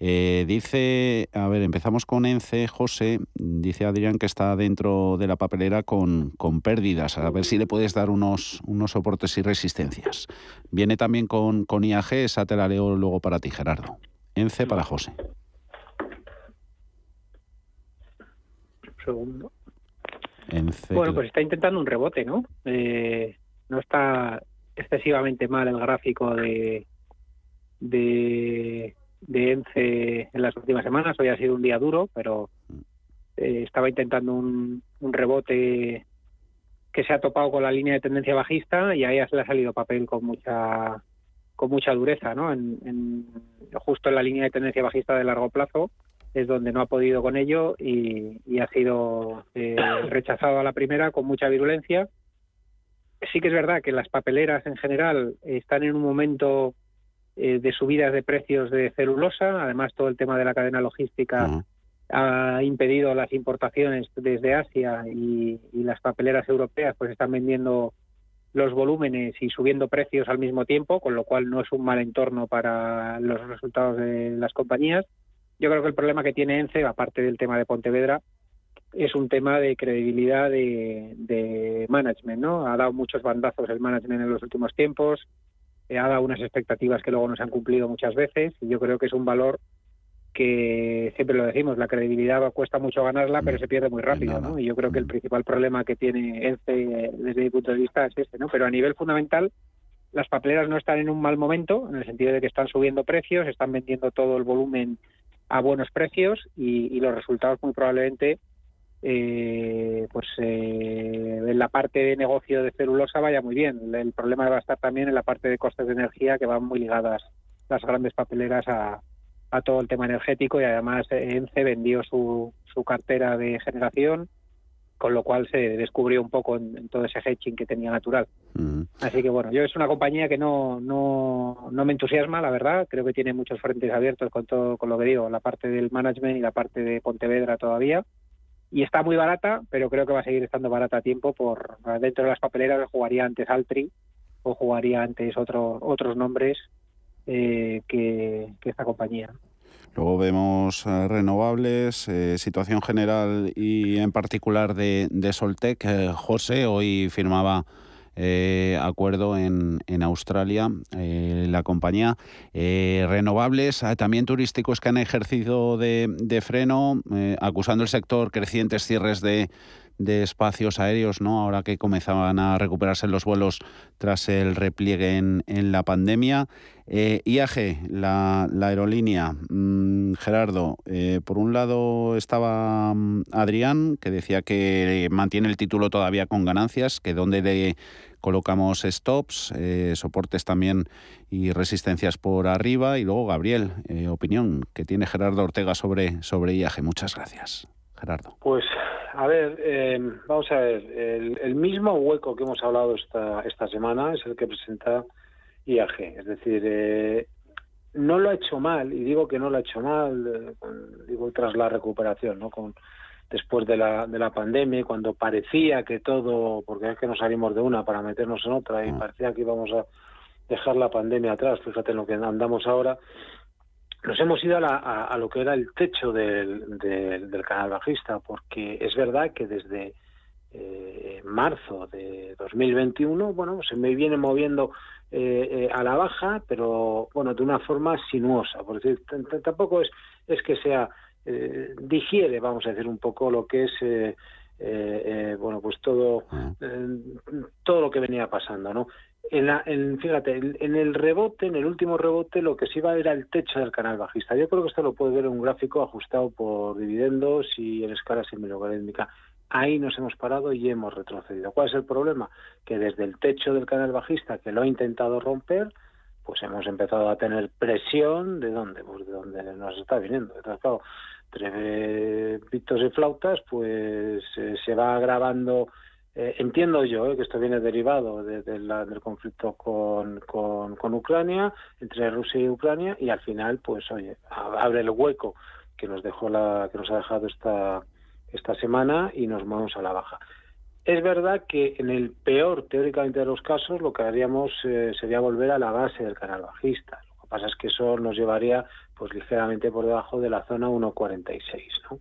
eh, 0.00 0.44
dice, 0.46 1.28
a 1.32 1.46
ver, 1.48 1.62
empezamos 1.62 2.04
con 2.04 2.26
ENCE, 2.26 2.66
José, 2.68 3.20
dice 3.34 3.84
Adrián 3.84 4.18
que 4.18 4.26
está 4.26 4.56
dentro 4.56 5.16
de 5.18 5.26
la 5.26 5.36
papelera 5.36 5.82
con, 5.82 6.30
con 6.36 6.60
pérdidas, 6.60 7.16
a 7.16 7.30
ver 7.30 7.44
si 7.44 7.58
le 7.58 7.66
puedes 7.66 7.94
dar 7.94 8.10
unos, 8.10 8.60
unos 8.66 8.90
soportes 8.90 9.38
y 9.38 9.42
resistencias. 9.42 10.26
Viene 10.70 10.96
también 10.96 11.26
con, 11.26 11.64
con 11.64 11.84
IAG, 11.84 12.12
esa 12.12 12.44
te 12.44 12.56
la 12.56 12.68
leo 12.68 12.96
luego 12.96 13.20
para 13.20 13.38
ti, 13.38 13.50
Gerardo. 13.50 13.98
ENCE 14.34 14.66
para 14.66 14.82
José. 14.82 15.14
Un 20.52 20.72
segundo. 20.72 21.00
bueno, 21.00 21.14
pues 21.14 21.26
está 21.28 21.40
intentando 21.40 21.80
un 21.80 21.86
rebote, 21.86 22.24
¿no? 22.24 22.44
Eh, 22.64 23.36
no 23.68 23.80
está 23.80 24.42
excesivamente 24.76 25.48
mal 25.48 25.68
el 25.68 25.78
gráfico 25.78 26.34
de, 26.34 26.86
de 27.80 28.94
de 29.26 29.52
ENCE 29.52 30.28
en 30.32 30.42
las 30.42 30.56
últimas 30.56 30.84
semanas. 30.84 31.16
Hoy 31.18 31.28
ha 31.28 31.36
sido 31.36 31.54
un 31.54 31.62
día 31.62 31.78
duro, 31.78 32.08
pero 32.14 32.50
eh, 33.36 33.62
estaba 33.64 33.88
intentando 33.88 34.32
un, 34.34 34.82
rebote 35.00 36.06
que 36.92 37.04
se 37.04 37.12
ha 37.12 37.20
topado 37.20 37.50
con 37.50 37.62
la 37.62 37.72
línea 37.72 37.94
de 37.94 38.00
tendencia 38.00 38.34
bajista 38.34 38.94
y 38.94 39.04
ahí 39.04 39.18
se 39.28 39.36
le 39.36 39.42
ha 39.42 39.46
salido 39.46 39.72
papel 39.72 40.06
con 40.06 40.24
mucha 40.24 41.02
con 41.56 41.70
mucha 41.70 41.92
dureza, 41.94 42.34
¿no? 42.34 42.52
En, 42.52 43.26
justo 43.74 44.08
en 44.08 44.14
la 44.16 44.22
línea 44.22 44.44
de 44.44 44.50
tendencia 44.50 44.82
bajista 44.82 45.16
de 45.16 45.24
largo 45.24 45.50
plazo 45.50 45.90
es 46.34 46.46
donde 46.48 46.72
no 46.72 46.80
ha 46.80 46.86
podido 46.86 47.22
con 47.22 47.36
ello 47.36 47.76
y, 47.78 48.58
ha 48.60 48.66
sido 48.68 49.44
eh, 49.54 49.76
rechazado 50.08 50.58
a 50.58 50.64
la 50.64 50.72
primera 50.72 51.10
con 51.10 51.26
mucha 51.26 51.48
virulencia. 51.48 52.08
Sí 53.32 53.40
que 53.40 53.48
es 53.48 53.54
verdad 53.54 53.82
que 53.82 53.92
las 53.92 54.08
papeleras 54.08 54.66
en 54.66 54.76
general 54.76 55.34
están 55.44 55.84
en 55.84 55.94
un 55.94 56.02
momento 56.02 56.74
eh, 57.36 57.58
de 57.60 57.72
subidas 57.72 58.12
de 58.12 58.22
precios 58.22 58.70
de 58.70 58.90
celulosa. 58.90 59.62
Además, 59.62 59.92
todo 59.94 60.08
el 60.08 60.16
tema 60.16 60.36
de 60.38 60.44
la 60.44 60.54
cadena 60.54 60.80
logística 60.80 61.64
ha 62.10 62.62
impedido 62.62 63.14
las 63.14 63.32
importaciones 63.32 64.08
desde 64.16 64.54
Asia 64.54 65.04
y, 65.06 65.60
las 65.72 66.00
papeleras 66.00 66.48
europeas 66.48 66.96
pues 66.96 67.10
están 67.10 67.30
vendiendo 67.30 67.92
los 68.54 68.72
volúmenes 68.72 69.34
y 69.40 69.50
subiendo 69.50 69.88
precios 69.88 70.28
al 70.28 70.38
mismo 70.38 70.64
tiempo, 70.64 71.00
con 71.00 71.14
lo 71.14 71.24
cual 71.24 71.50
no 71.50 71.60
es 71.60 71.70
un 71.72 71.84
mal 71.84 71.98
entorno 71.98 72.46
para 72.46 73.20
los 73.20 73.46
resultados 73.46 73.98
de 73.98 74.30
las 74.30 74.52
compañías. 74.52 75.04
Yo 75.58 75.70
creo 75.70 75.82
que 75.82 75.88
el 75.88 75.94
problema 75.94 76.22
que 76.22 76.32
tiene 76.32 76.58
ENCE, 76.58 76.84
aparte 76.84 77.22
del 77.22 77.38
tema 77.38 77.58
de 77.58 77.66
Pontevedra, 77.66 78.20
es 78.92 79.14
un 79.14 79.28
tema 79.28 79.58
de 79.58 79.76
credibilidad 79.76 80.50
de, 80.50 81.14
de 81.16 81.86
management, 81.88 82.40
¿no? 82.40 82.66
Ha 82.66 82.76
dado 82.76 82.92
muchos 82.92 83.22
bandazos 83.22 83.68
el 83.68 83.80
management 83.80 84.22
en 84.22 84.30
los 84.30 84.42
últimos 84.42 84.74
tiempos, 84.74 85.26
ha 85.90 86.08
dado 86.08 86.22
unas 86.22 86.40
expectativas 86.40 87.02
que 87.02 87.10
luego 87.10 87.28
no 87.28 87.36
se 87.36 87.42
han 87.42 87.50
cumplido 87.50 87.88
muchas 87.88 88.14
veces 88.14 88.54
y 88.60 88.68
yo 88.68 88.80
creo 88.80 88.98
que 88.98 89.06
es 89.06 89.12
un 89.12 89.24
valor 89.24 89.60
que 90.32 91.12
siempre 91.14 91.36
lo 91.36 91.46
decimos, 91.46 91.78
la 91.78 91.86
credibilidad 91.86 92.52
cuesta 92.52 92.80
mucho 92.80 93.04
ganarla, 93.04 93.40
pero 93.42 93.56
se 93.58 93.68
pierde 93.68 93.88
muy 93.88 94.02
rápido, 94.02 94.40
¿no? 94.40 94.58
Y 94.58 94.64
yo 94.64 94.74
creo 94.74 94.90
que 94.90 94.98
el 94.98 95.06
principal 95.06 95.44
problema 95.44 95.84
que 95.84 95.94
tiene 95.94 96.48
ENCE 96.48 97.10
desde 97.12 97.42
mi 97.42 97.50
punto 97.50 97.70
de 97.70 97.78
vista 97.78 98.04
es 98.06 98.14
este, 98.16 98.38
¿no? 98.38 98.48
Pero 98.48 98.66
a 98.66 98.70
nivel 98.70 98.94
fundamental, 98.94 99.52
las 100.12 100.28
papeleras 100.28 100.68
no 100.68 100.76
están 100.76 100.98
en 100.98 101.08
un 101.08 101.22
mal 101.22 101.36
momento, 101.36 101.88
en 101.88 101.96
el 101.96 102.04
sentido 102.04 102.32
de 102.32 102.40
que 102.40 102.48
están 102.48 102.66
subiendo 102.66 103.04
precios, 103.04 103.46
están 103.46 103.70
vendiendo 103.70 104.10
todo 104.10 104.36
el 104.36 104.42
volumen 104.42 104.98
a 105.54 105.60
buenos 105.60 105.88
precios 105.92 106.40
y, 106.56 106.88
y 106.96 106.98
los 106.98 107.14
resultados 107.14 107.62
muy 107.62 107.72
probablemente 107.72 108.40
eh, 109.02 110.08
pues 110.10 110.26
eh, 110.38 111.42
en 111.46 111.58
la 111.60 111.68
parte 111.68 112.00
de 112.00 112.16
negocio 112.16 112.64
de 112.64 112.72
celulosa 112.72 113.20
vaya 113.20 113.40
muy 113.40 113.54
bien. 113.54 113.94
El 113.94 114.12
problema 114.12 114.48
va 114.48 114.56
a 114.56 114.58
estar 114.58 114.78
también 114.78 115.06
en 115.06 115.14
la 115.14 115.22
parte 115.22 115.48
de 115.48 115.56
costes 115.56 115.86
de 115.86 115.92
energía 115.92 116.38
que 116.38 116.46
van 116.46 116.64
muy 116.64 116.80
ligadas 116.80 117.22
las 117.68 117.82
grandes 117.82 118.12
papeleras 118.14 118.66
a, 118.66 119.00
a 119.52 119.62
todo 119.62 119.80
el 119.80 119.86
tema 119.86 120.06
energético 120.06 120.60
y 120.60 120.64
además 120.64 121.06
ENCE 121.08 121.62
vendió 121.62 122.02
su, 122.02 122.52
su 122.64 122.82
cartera 122.82 123.36
de 123.36 123.60
generación 123.60 124.28
con 124.98 125.12
lo 125.12 125.22
cual 125.22 125.48
se 125.50 125.58
descubrió 125.58 126.22
un 126.22 126.30
poco 126.30 126.56
en, 126.56 126.88
todo 126.88 127.04
ese 127.04 127.18
hedging 127.18 127.56
que 127.56 127.66
tenía 127.66 127.90
natural. 127.90 128.26
Así 129.00 129.22
que 129.22 129.28
bueno, 129.28 129.50
yo 129.52 129.62
es 129.62 129.74
una 129.76 129.86
compañía 129.86 130.28
que 130.28 130.38
no, 130.38 130.80
no, 130.80 131.68
no 131.70 131.84
me 131.84 131.92
entusiasma, 131.92 132.40
la 132.40 132.50
verdad. 132.50 132.86
Creo 132.88 133.04
que 133.04 133.12
tiene 133.12 133.32
muchos 133.32 133.60
frentes 133.60 133.92
abiertos 133.92 134.30
con 134.30 134.46
todo, 134.46 134.76
con 134.76 134.88
lo 134.88 134.98
que 134.98 135.04
digo, 135.04 135.28
la 135.28 135.40
parte 135.40 135.68
del 135.68 135.90
management 135.90 136.36
y 136.36 136.40
la 136.40 136.52
parte 136.52 136.82
de 136.82 137.00
Pontevedra 137.00 137.56
todavía. 137.56 138.04
Y 138.70 138.82
está 138.82 139.02
muy 139.02 139.16
barata, 139.16 139.62
pero 139.70 139.90
creo 139.90 140.06
que 140.06 140.12
va 140.12 140.20
a 140.20 140.24
seguir 140.24 140.42
estando 140.42 140.70
barata 140.70 140.98
a 140.98 141.02
tiempo 141.02 141.32
por 141.32 141.78
dentro 142.00 142.24
de 142.24 142.30
las 142.30 142.40
papeleras 142.40 142.88
jugaría 142.90 143.24
antes 143.24 143.48
Altri 143.48 143.90
o 144.42 144.54
jugaría 144.54 145.02
antes 145.02 145.36
otro, 145.36 145.78
otros 145.80 146.16
nombres 146.16 146.58
eh, 147.26 147.82
que, 147.88 148.54
que 148.60 148.70
esta 148.70 148.84
compañía. 148.84 149.32
Luego 149.94 150.18
vemos 150.18 150.84
eh, 150.86 151.06
renovables, 151.06 152.08
eh, 152.08 152.36
situación 152.38 152.82
general 152.82 153.52
y 153.54 153.98
en 153.98 154.10
particular 154.10 154.74
de, 154.74 155.30
Soltec. 155.32 155.84
Eh, 155.84 156.12
José 156.14 156.66
hoy 156.66 157.08
firmaba 157.10 157.64
acuerdo 158.80 159.36
en, 159.36 159.80
en 159.88 160.04
Australia, 160.04 160.70
la 160.92 161.62
compañía. 161.64 162.16
renovables, 162.52 163.82
también 163.98 164.24
turísticos 164.24 164.78
que 164.78 164.88
han 164.88 164.98
ejercido 164.98 165.76
de, 165.78 166.06
de 166.08 166.40
freno, 166.40 167.02
acusando 167.40 167.82
el 167.82 167.88
sector 167.88 168.30
crecientes 168.30 168.86
cierres 168.86 169.20
de, 169.20 169.50
de 169.98 170.22
espacios 170.22 170.80
aéreos, 170.80 171.20
¿no? 171.20 171.40
Ahora 171.40 171.62
que 171.62 171.78
comenzaban 171.78 172.38
a 172.38 172.58
recuperarse 172.58 173.06
los 173.06 173.24
vuelos 173.24 173.58
tras 173.98 174.28
el 174.28 174.56
repliegue 174.56 175.16
en, 175.16 175.42
en 175.46 175.72
la 175.72 175.82
pandemia. 175.82 176.48
Eh, 176.86 177.22
IAG, 177.24 177.88
la, 177.88 178.44
aerolínea, 178.44 179.34
mm, 179.48 180.14
Gerardo, 180.14 180.76
eh, 180.84 181.20
por 181.24 181.38
un 181.38 181.54
lado 181.54 182.16
estaba 182.16 182.92
mm, 182.94 183.22
Adrián, 183.32 183.96
que 183.98 184.10
decía 184.10 184.42
que 184.42 185.08
mantiene 185.10 185.48
el 185.48 185.56
título 185.56 185.88
todavía 185.88 186.26
con 186.26 186.44
ganancias, 186.44 187.00
que 187.00 187.14
donde 187.14 187.40
le 187.40 187.76
colocamos 188.20 188.84
stops, 188.86 189.52
eh, 189.56 189.92
soportes 189.96 190.44
también 190.44 190.84
y 191.30 191.52
resistencias 191.52 192.18
por 192.18 192.48
arriba. 192.48 192.98
Y 192.98 193.04
luego 193.04 193.26
Gabriel, 193.26 193.72
opinión 194.08 194.64
que 194.74 194.84
tiene 194.84 195.06
Gerardo 195.06 195.42
Ortega 195.42 195.74
sobre, 195.74 196.22
sobre 196.22 196.54
IAG. 196.54 196.82
Muchas 196.82 197.14
gracias. 197.14 197.66
Gerardo. 198.04 198.36
Pues 198.40 198.64
a 199.14 199.26
ver, 199.26 199.56
eh, 199.58 199.98
vamos 200.26 200.50
a 200.50 200.56
ver, 200.56 200.82
el, 201.40 201.54
mismo 201.54 201.94
hueco 201.94 202.34
que 202.34 202.42
hemos 202.42 202.62
hablado 202.62 202.96
esta, 202.96 203.42
esta 203.42 203.68
semana 203.68 204.12
es 204.12 204.26
el 204.26 204.34
que 204.34 204.46
presenta 204.46 205.04
IAG. 205.66 206.00
Es 206.00 206.26
decir, 206.26 206.62
eh, 206.64 207.26
no 207.94 208.18
lo 208.18 208.30
ha 208.30 208.34
hecho 208.34 208.58
mal, 208.58 208.92
y 208.92 209.04
digo 209.04 209.28
que 209.28 209.38
no 209.38 209.50
lo 209.50 209.58
ha 209.58 209.60
hecho 209.60 209.80
mal, 209.80 210.26
eh, 210.26 211.06
digo 211.06 211.30
tras 211.32 211.54
la 211.54 211.68
recuperación, 211.68 212.40
¿no? 212.40 212.50
Con, 212.50 212.74
después 213.30 213.66
de 213.66 213.76
la, 213.76 214.06
de 214.06 214.18
la 214.18 214.30
pandemia, 214.30 214.84
cuando 214.84 215.14
parecía 215.14 215.84
que 215.84 216.00
todo, 216.00 216.62
porque 216.66 216.90
es 216.90 216.98
que 216.98 217.06
nos 217.06 217.18
salimos 217.18 217.54
de 217.54 217.60
una 217.60 217.84
para 217.84 218.02
meternos 218.02 218.44
en 218.44 218.52
otra, 218.52 218.84
y 218.84 218.90
ah. 218.90 218.96
parecía 218.98 219.32
que 219.32 219.42
íbamos 219.42 219.70
a 219.72 219.86
dejar 220.48 220.76
la 220.76 220.90
pandemia 220.90 221.32
atrás, 221.32 221.60
fíjate 221.64 221.92
en 221.92 221.98
lo 221.98 222.06
que 222.06 222.14
andamos 222.14 222.66
ahora, 222.66 222.98
nos 224.04 224.20
hemos 224.20 224.42
ido 224.44 224.58
a, 224.58 225.16
lo 225.18 225.28
que 225.28 225.40
era 225.40 225.54
el 225.54 225.72
techo 225.74 226.12
del, 226.12 226.78
canal 227.46 227.70
bajista, 227.70 228.18
porque 228.20 228.78
es 228.80 228.94
verdad 228.94 229.32
que 229.32 229.46
desde 229.46 229.94
eh, 230.52 231.22
marzo 231.24 231.86
de 231.86 232.34
2021, 232.38 233.32
bueno, 233.32 233.60
se 233.66 233.76
me 233.76 233.94
viene 233.94 234.16
moviendo 234.16 234.72
eh, 235.10 235.48
eh, 235.50 235.68
a 235.72 235.82
la 235.82 235.96
baja, 235.96 236.42
pero 236.46 237.08
bueno, 237.14 237.34
de 237.34 237.42
una 237.42 237.58
forma 237.60 237.96
sinuosa, 238.10 238.58
por 238.62 238.80
decir, 238.80 239.02
tampoco 239.42 239.80
es, 239.80 239.90
es 240.26 240.42
que 240.42 240.56
sea, 240.56 240.88
digiere, 241.80 242.38
vamos 242.38 242.66
a 242.66 242.70
decir, 242.70 242.86
un 242.86 242.98
poco 242.98 243.30
lo 243.30 243.46
que 243.46 243.64
es, 243.64 245.38
bueno, 245.38 245.60
pues 245.62 245.80
todo, 245.80 246.24
ah. 246.30 246.52
todo 247.62 247.80
lo 247.80 247.90
que 247.90 248.00
venía 248.00 248.28
pasando, 248.28 248.74
¿no? 248.74 248.88
En, 249.30 249.46
la, 249.46 249.62
en, 249.66 249.98
fíjate, 249.98 250.36
en 250.36 250.76
el 250.76 250.94
rebote, 250.94 251.46
en 251.46 251.56
el 251.56 251.64
último 251.64 251.96
rebote, 251.96 252.42
lo 252.42 252.56
que 252.56 252.66
se 252.66 252.78
iba 252.78 252.96
era 252.96 253.12
el 253.12 253.28
techo 253.28 253.58
del 253.58 253.72
canal 253.72 253.96
bajista. 253.96 254.36
Yo 254.36 254.48
creo 254.48 254.62
que 254.62 254.68
esto 254.68 254.82
lo 254.82 254.92
puede 254.92 255.14
ver 255.16 255.24
en 255.24 255.32
un 255.32 255.42
gráfico 255.42 255.82
ajustado 255.82 256.30
por 256.30 256.76
dividendos 256.76 257.46
y 257.56 257.84
en 257.84 257.90
escala 257.90 258.22
semilogarítmica. 258.24 259.08
Ahí 259.48 259.78
nos 259.78 259.96
hemos 259.98 260.14
parado 260.16 260.52
y 260.52 260.68
hemos 260.68 260.94
retrocedido. 260.94 261.52
¿Cuál 261.52 261.68
es 261.68 261.74
el 261.74 261.84
problema? 261.84 262.28
Que 262.64 262.78
desde 262.78 263.04
el 263.04 263.18
techo 263.18 263.54
del 263.54 263.66
canal 263.66 263.92
bajista, 263.92 264.38
que 264.38 264.52
lo 264.52 264.62
ha 264.62 264.66
intentado 264.66 265.20
romper, 265.20 265.72
pues 266.24 266.42
hemos 266.42 266.66
empezado 266.66 267.08
a 267.08 267.16
tener 267.16 267.50
presión. 267.58 268.40
¿De 268.40 268.50
dónde? 268.50 268.84
Pues 268.84 269.06
de 269.06 269.12
donde 269.12 269.42
nos 269.54 269.76
está 269.78 269.98
viniendo. 269.98 270.34
Entonces, 270.36 270.60
claro, 270.60 270.80
entre 271.32 272.38
pitos 272.50 272.80
y 272.80 272.90
flautas, 272.90 273.40
pues 273.48 274.22
eh, 274.36 274.54
se 274.64 274.74
va 274.74 274.96
agravando 274.96 275.68
eh, 276.16 276.36
entiendo 276.38 276.84
yo 276.84 277.10
eh, 277.10 277.16
que 277.16 277.22
esto 277.22 277.40
viene 277.40 277.58
derivado 277.58 278.22
del 278.22 279.00
conflicto 279.02 279.54
con, 279.54 280.20
Ucrania, 280.94 281.52
entre 281.80 282.10
Rusia 282.10 282.40
y 282.40 282.48
Ucrania, 282.48 282.96
y 283.00 283.10
al 283.10 283.20
final, 283.20 283.58
pues, 283.58 283.90
oye, 283.90 284.16
abre 284.30 284.80
el 284.80 284.90
hueco 284.90 285.34
que 285.76 285.88
nos 285.88 286.02
dejó 286.02 286.28
la, 286.28 286.68
que 286.70 286.78
nos 286.78 286.90
ha 286.90 286.98
dejado 286.98 287.26
esta, 287.26 287.82
esta 288.32 288.54
semana 288.54 289.10
y 289.12 289.26
nos 289.26 289.44
movemos 289.44 289.76
a 289.76 289.82
la 289.82 289.92
baja. 289.92 290.18
Es 290.84 291.02
verdad 291.02 291.44
que 291.48 291.74
en 291.78 291.90
el 291.90 292.12
peor, 292.12 292.66
teóricamente, 292.68 293.18
de 293.18 293.26
los 293.26 293.42
casos, 293.42 293.80
lo 293.80 293.92
que 293.92 294.02
haríamos 294.04 294.52
eh, 294.64 294.92
sería 295.00 295.18
volver 295.18 295.50
a 295.50 295.58
la 295.58 295.72
base 295.72 296.04
del 296.04 296.14
canal 296.14 296.42
bajista. 296.42 297.00
Lo 297.16 297.22
que 297.22 297.28
pasa 297.28 297.46
es 297.46 297.56
que 297.56 297.68
eso 297.68 297.98
nos 297.98 298.16
llevaría, 298.16 298.66
pues, 298.96 299.12
ligeramente 299.14 299.72
por 299.72 299.86
debajo 299.86 300.20
de 300.20 300.30
la 300.30 300.44
zona 300.44 300.68
1.46, 300.68 301.62
¿no? 301.90 301.98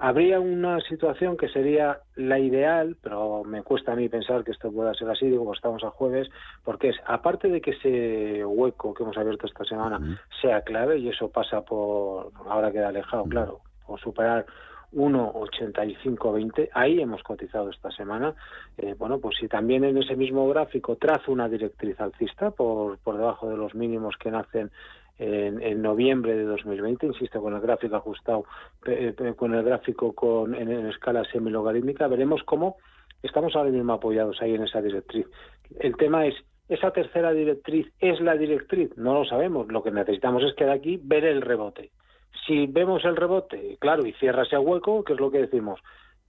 Habría 0.00 0.38
una 0.38 0.80
situación 0.82 1.36
que 1.36 1.48
sería 1.48 1.98
la 2.14 2.38
ideal, 2.38 2.96
pero 3.02 3.42
me 3.42 3.64
cuesta 3.64 3.92
a 3.92 3.96
mí 3.96 4.08
pensar 4.08 4.44
que 4.44 4.52
esto 4.52 4.70
pueda 4.70 4.94
ser 4.94 5.10
así, 5.10 5.26
digo, 5.26 5.44
pues 5.44 5.58
estamos 5.58 5.82
a 5.82 5.90
jueves, 5.90 6.30
porque 6.62 6.90
es, 6.90 6.96
aparte 7.04 7.48
de 7.48 7.60
que 7.60 7.72
ese 7.72 8.44
hueco 8.44 8.94
que 8.94 9.02
hemos 9.02 9.18
abierto 9.18 9.48
esta 9.48 9.64
semana 9.64 10.20
sea 10.40 10.62
clave, 10.62 10.98
y 10.98 11.08
eso 11.08 11.28
pasa 11.30 11.62
por, 11.62 12.30
ahora 12.46 12.70
queda 12.70 12.90
alejado, 12.90 13.24
claro, 13.24 13.60
por 13.84 13.98
superar 13.98 14.46
1,8520, 14.92 16.70
ahí 16.72 17.00
hemos 17.00 17.22
cotizado 17.24 17.70
esta 17.70 17.90
semana. 17.90 18.34
Eh, 18.76 18.94
bueno, 18.96 19.18
pues 19.18 19.36
si 19.38 19.48
también 19.48 19.82
en 19.84 19.98
ese 19.98 20.16
mismo 20.16 20.48
gráfico 20.48 20.94
trazo 20.94 21.32
una 21.32 21.48
directriz 21.48 22.00
alcista 22.00 22.52
por, 22.52 22.98
por 22.98 23.16
debajo 23.16 23.50
de 23.50 23.56
los 23.56 23.74
mínimos 23.74 24.16
que 24.16 24.30
nacen 24.30 24.70
en, 25.18 25.82
noviembre 25.82 26.36
de 26.36 26.44
2020, 26.44 27.06
insisto, 27.06 27.40
con 27.40 27.54
el 27.54 27.60
gráfico 27.60 27.96
ajustado, 27.96 28.44
con 29.36 29.54
el 29.54 29.62
gráfico 29.62 30.12
con, 30.12 30.54
en, 30.54 30.86
escala 30.86 31.24
semilogarítmica, 31.24 32.06
veremos 32.06 32.42
cómo 32.44 32.76
estamos 33.22 33.54
ahora 33.56 33.70
mismo 33.70 33.92
apoyados 33.92 34.40
ahí 34.40 34.54
en 34.54 34.62
esa 34.62 34.80
directriz. 34.80 35.26
El 35.80 35.96
tema 35.96 36.26
es, 36.26 36.34
¿esa 36.68 36.92
tercera 36.92 37.32
directriz 37.32 37.92
es 37.98 38.20
la 38.20 38.36
directriz? 38.36 38.96
No 38.96 39.14
lo 39.14 39.24
sabemos. 39.24 39.68
Lo 39.68 39.82
que 39.82 39.90
necesitamos 39.90 40.42
es 40.44 40.54
que 40.54 40.64
de 40.64 40.72
aquí 40.72 41.00
ver 41.02 41.24
el 41.24 41.42
rebote. 41.42 41.90
Si 42.46 42.66
vemos 42.66 43.04
el 43.04 43.16
rebote, 43.16 43.76
claro, 43.80 44.06
y 44.06 44.12
cierra 44.14 44.44
ese 44.44 44.56
hueco, 44.56 45.04
¿qué 45.04 45.14
es 45.14 45.20
lo 45.20 45.30
que 45.30 45.38
decimos? 45.38 45.80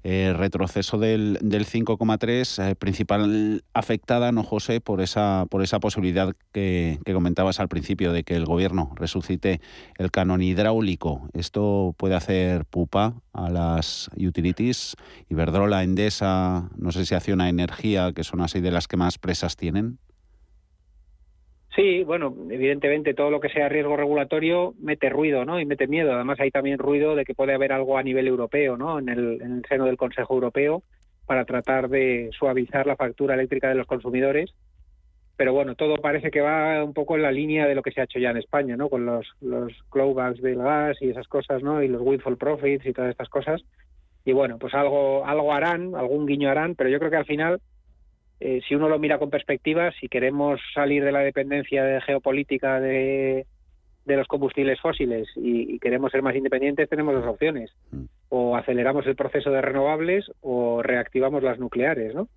eh, 0.09 0.33
retroceso 0.35 0.99
del, 0.99 1.37
del 1.43 1.67
5,3, 1.67 2.63
eh, 2.63 2.77
principal 2.77 3.65
afectada, 3.75 4.31
¿no, 4.31 4.45
José, 4.45 4.81
por 4.81 5.01
esa, 5.01 5.47
por 5.51 5.65
esa 5.65 5.81
posibilidad 5.81 6.33
que, 6.53 7.01
que, 7.05 7.13
comentabas 7.13 7.59
al 7.59 7.67
principio 7.67 8.13
de 8.13 8.23
que 8.23 8.37
el 8.37 8.45
gobierno 8.45 8.93
resucite 8.95 9.61
el 9.99 10.13
canon 10.13 10.43
hidráulico. 10.43 11.29
¿Esto 11.33 11.93
puede 11.97 12.15
hacer 12.15 12.67
pupa 12.67 13.15
a 13.33 13.51
las 13.51 14.09
utilities? 14.17 14.95
Iberdrola, 15.29 15.83
Endesa, 15.83 16.71
no 16.77 16.93
sé 16.93 17.05
si 17.05 17.33
una 17.33 17.49
Energía, 17.49 18.13
que 18.13 18.23
son 18.23 18.43
así 18.43 18.61
de 18.61 18.71
las 18.71 18.87
que 18.87 18.97
más 18.97 19.19
presas 19.19 19.57
tienen. 19.57 19.99
Sí, 21.77 22.05
bueno, 22.05 22.35
evidentemente 22.51 23.13
todo 23.13 23.31
lo 23.31 23.39
que 23.39 23.51
sea 23.51 23.69
riesgo 23.69 23.99
regulatorio 23.99 24.73
mete 24.81 25.11
ruido, 25.11 25.45
¿no? 25.45 25.61
Y 25.61 25.67
mete 25.67 25.87
miedo. 25.87 26.15
Además 26.15 26.41
hay 26.41 26.51
también 26.51 26.79
ruido 26.79 27.15
de 27.15 27.27
que 27.27 27.35
puede 27.35 27.53
haber 27.53 27.71
algo 27.71 27.99
a 27.99 28.03
nivel 28.03 28.27
europeo, 28.27 28.79
¿no? 28.79 28.99
En 28.99 29.11
el, 29.11 29.43
en 29.43 29.59
el 29.59 29.65
seno 29.69 29.85
del 29.85 29.99
Consejo 29.99 30.33
Europeo 30.33 30.83
para 31.27 31.45
tratar 31.45 31.91
de 31.91 32.31
suavizar 32.33 32.87
la 32.87 32.97
factura 32.97 33.35
eléctrica 33.35 33.69
de 33.69 33.75
los 33.75 33.87
consumidores. 33.87 34.55
Pero 35.37 35.53
bueno, 35.53 35.75
todo 35.75 35.97
parece 35.97 36.31
que 36.31 36.41
va 36.41 36.83
un 36.83 36.95
poco 36.95 37.15
en 37.15 37.23
la 37.23 37.31
línea 37.31 37.67
de 37.67 37.75
lo 37.75 37.83
que 37.83 37.91
se 37.91 38.01
ha 38.01 38.05
hecho 38.05 38.19
ya 38.19 38.31
en 38.31 38.39
España, 38.39 38.75
¿no? 38.79 38.89
Con 38.89 39.05
los, 39.05 39.27
los 39.43 39.71
clawbacks 39.91 40.41
del 40.41 40.57
gas 40.57 40.97
y 41.03 41.11
esas 41.11 41.29
cosas, 41.29 41.63
¿no? 41.63 41.83
Y 41.83 41.89
los 41.89 42.01
windfall 42.01 42.39
profits 42.39 42.87
y 42.87 42.95
todas 42.95 43.11
estas 43.11 43.29
cosas. 43.29 43.63
Y 44.25 44.33
bueno, 44.33 44.57
pues 44.59 44.73
algo, 44.73 45.27
algo 45.27 45.53
harán, 45.53 45.95
algún 45.95 46.25
guiño 46.25 46.49
harán, 46.49 46.75
pero 46.75 46.89
yo 46.89 46.99
creo 46.99 47.11
que 47.11 47.19
al 47.19 47.27
final 47.27 47.61
eh, 48.41 48.61
si 48.69 48.75
uno 48.75 48.89
lo 48.89 48.99
mira 48.99 49.19
con 49.19 49.31
perspectiva, 49.31 49.93
si 49.93 50.09
queremos 50.09 50.61
salir 50.75 51.05
de 51.05 51.13
la 51.13 51.21
dependencia 51.21 51.85
de 51.85 52.01
geopolítica 52.03 52.81
de, 52.81 53.47
de 54.05 54.17
los 54.17 54.29
combustibles 54.29 54.81
fósiles 54.81 55.29
y, 55.37 55.75
y, 55.75 55.79
queremos 55.79 56.13
ser 56.13 56.23
más 56.23 56.37
independientes, 56.37 56.89
tenemos 56.89 57.15
dos 57.15 57.27
opciones. 57.27 57.73
Mm. 57.91 58.05
O 58.29 58.57
aceleramos 58.57 59.07
el 59.07 59.17
proceso 59.17 59.51
de 59.51 59.63
renovables 59.63 60.31
o 60.41 60.83
reactivamos 60.83 61.43
las 61.43 61.59
nucleares, 61.59 62.15
¿no? 62.15 62.29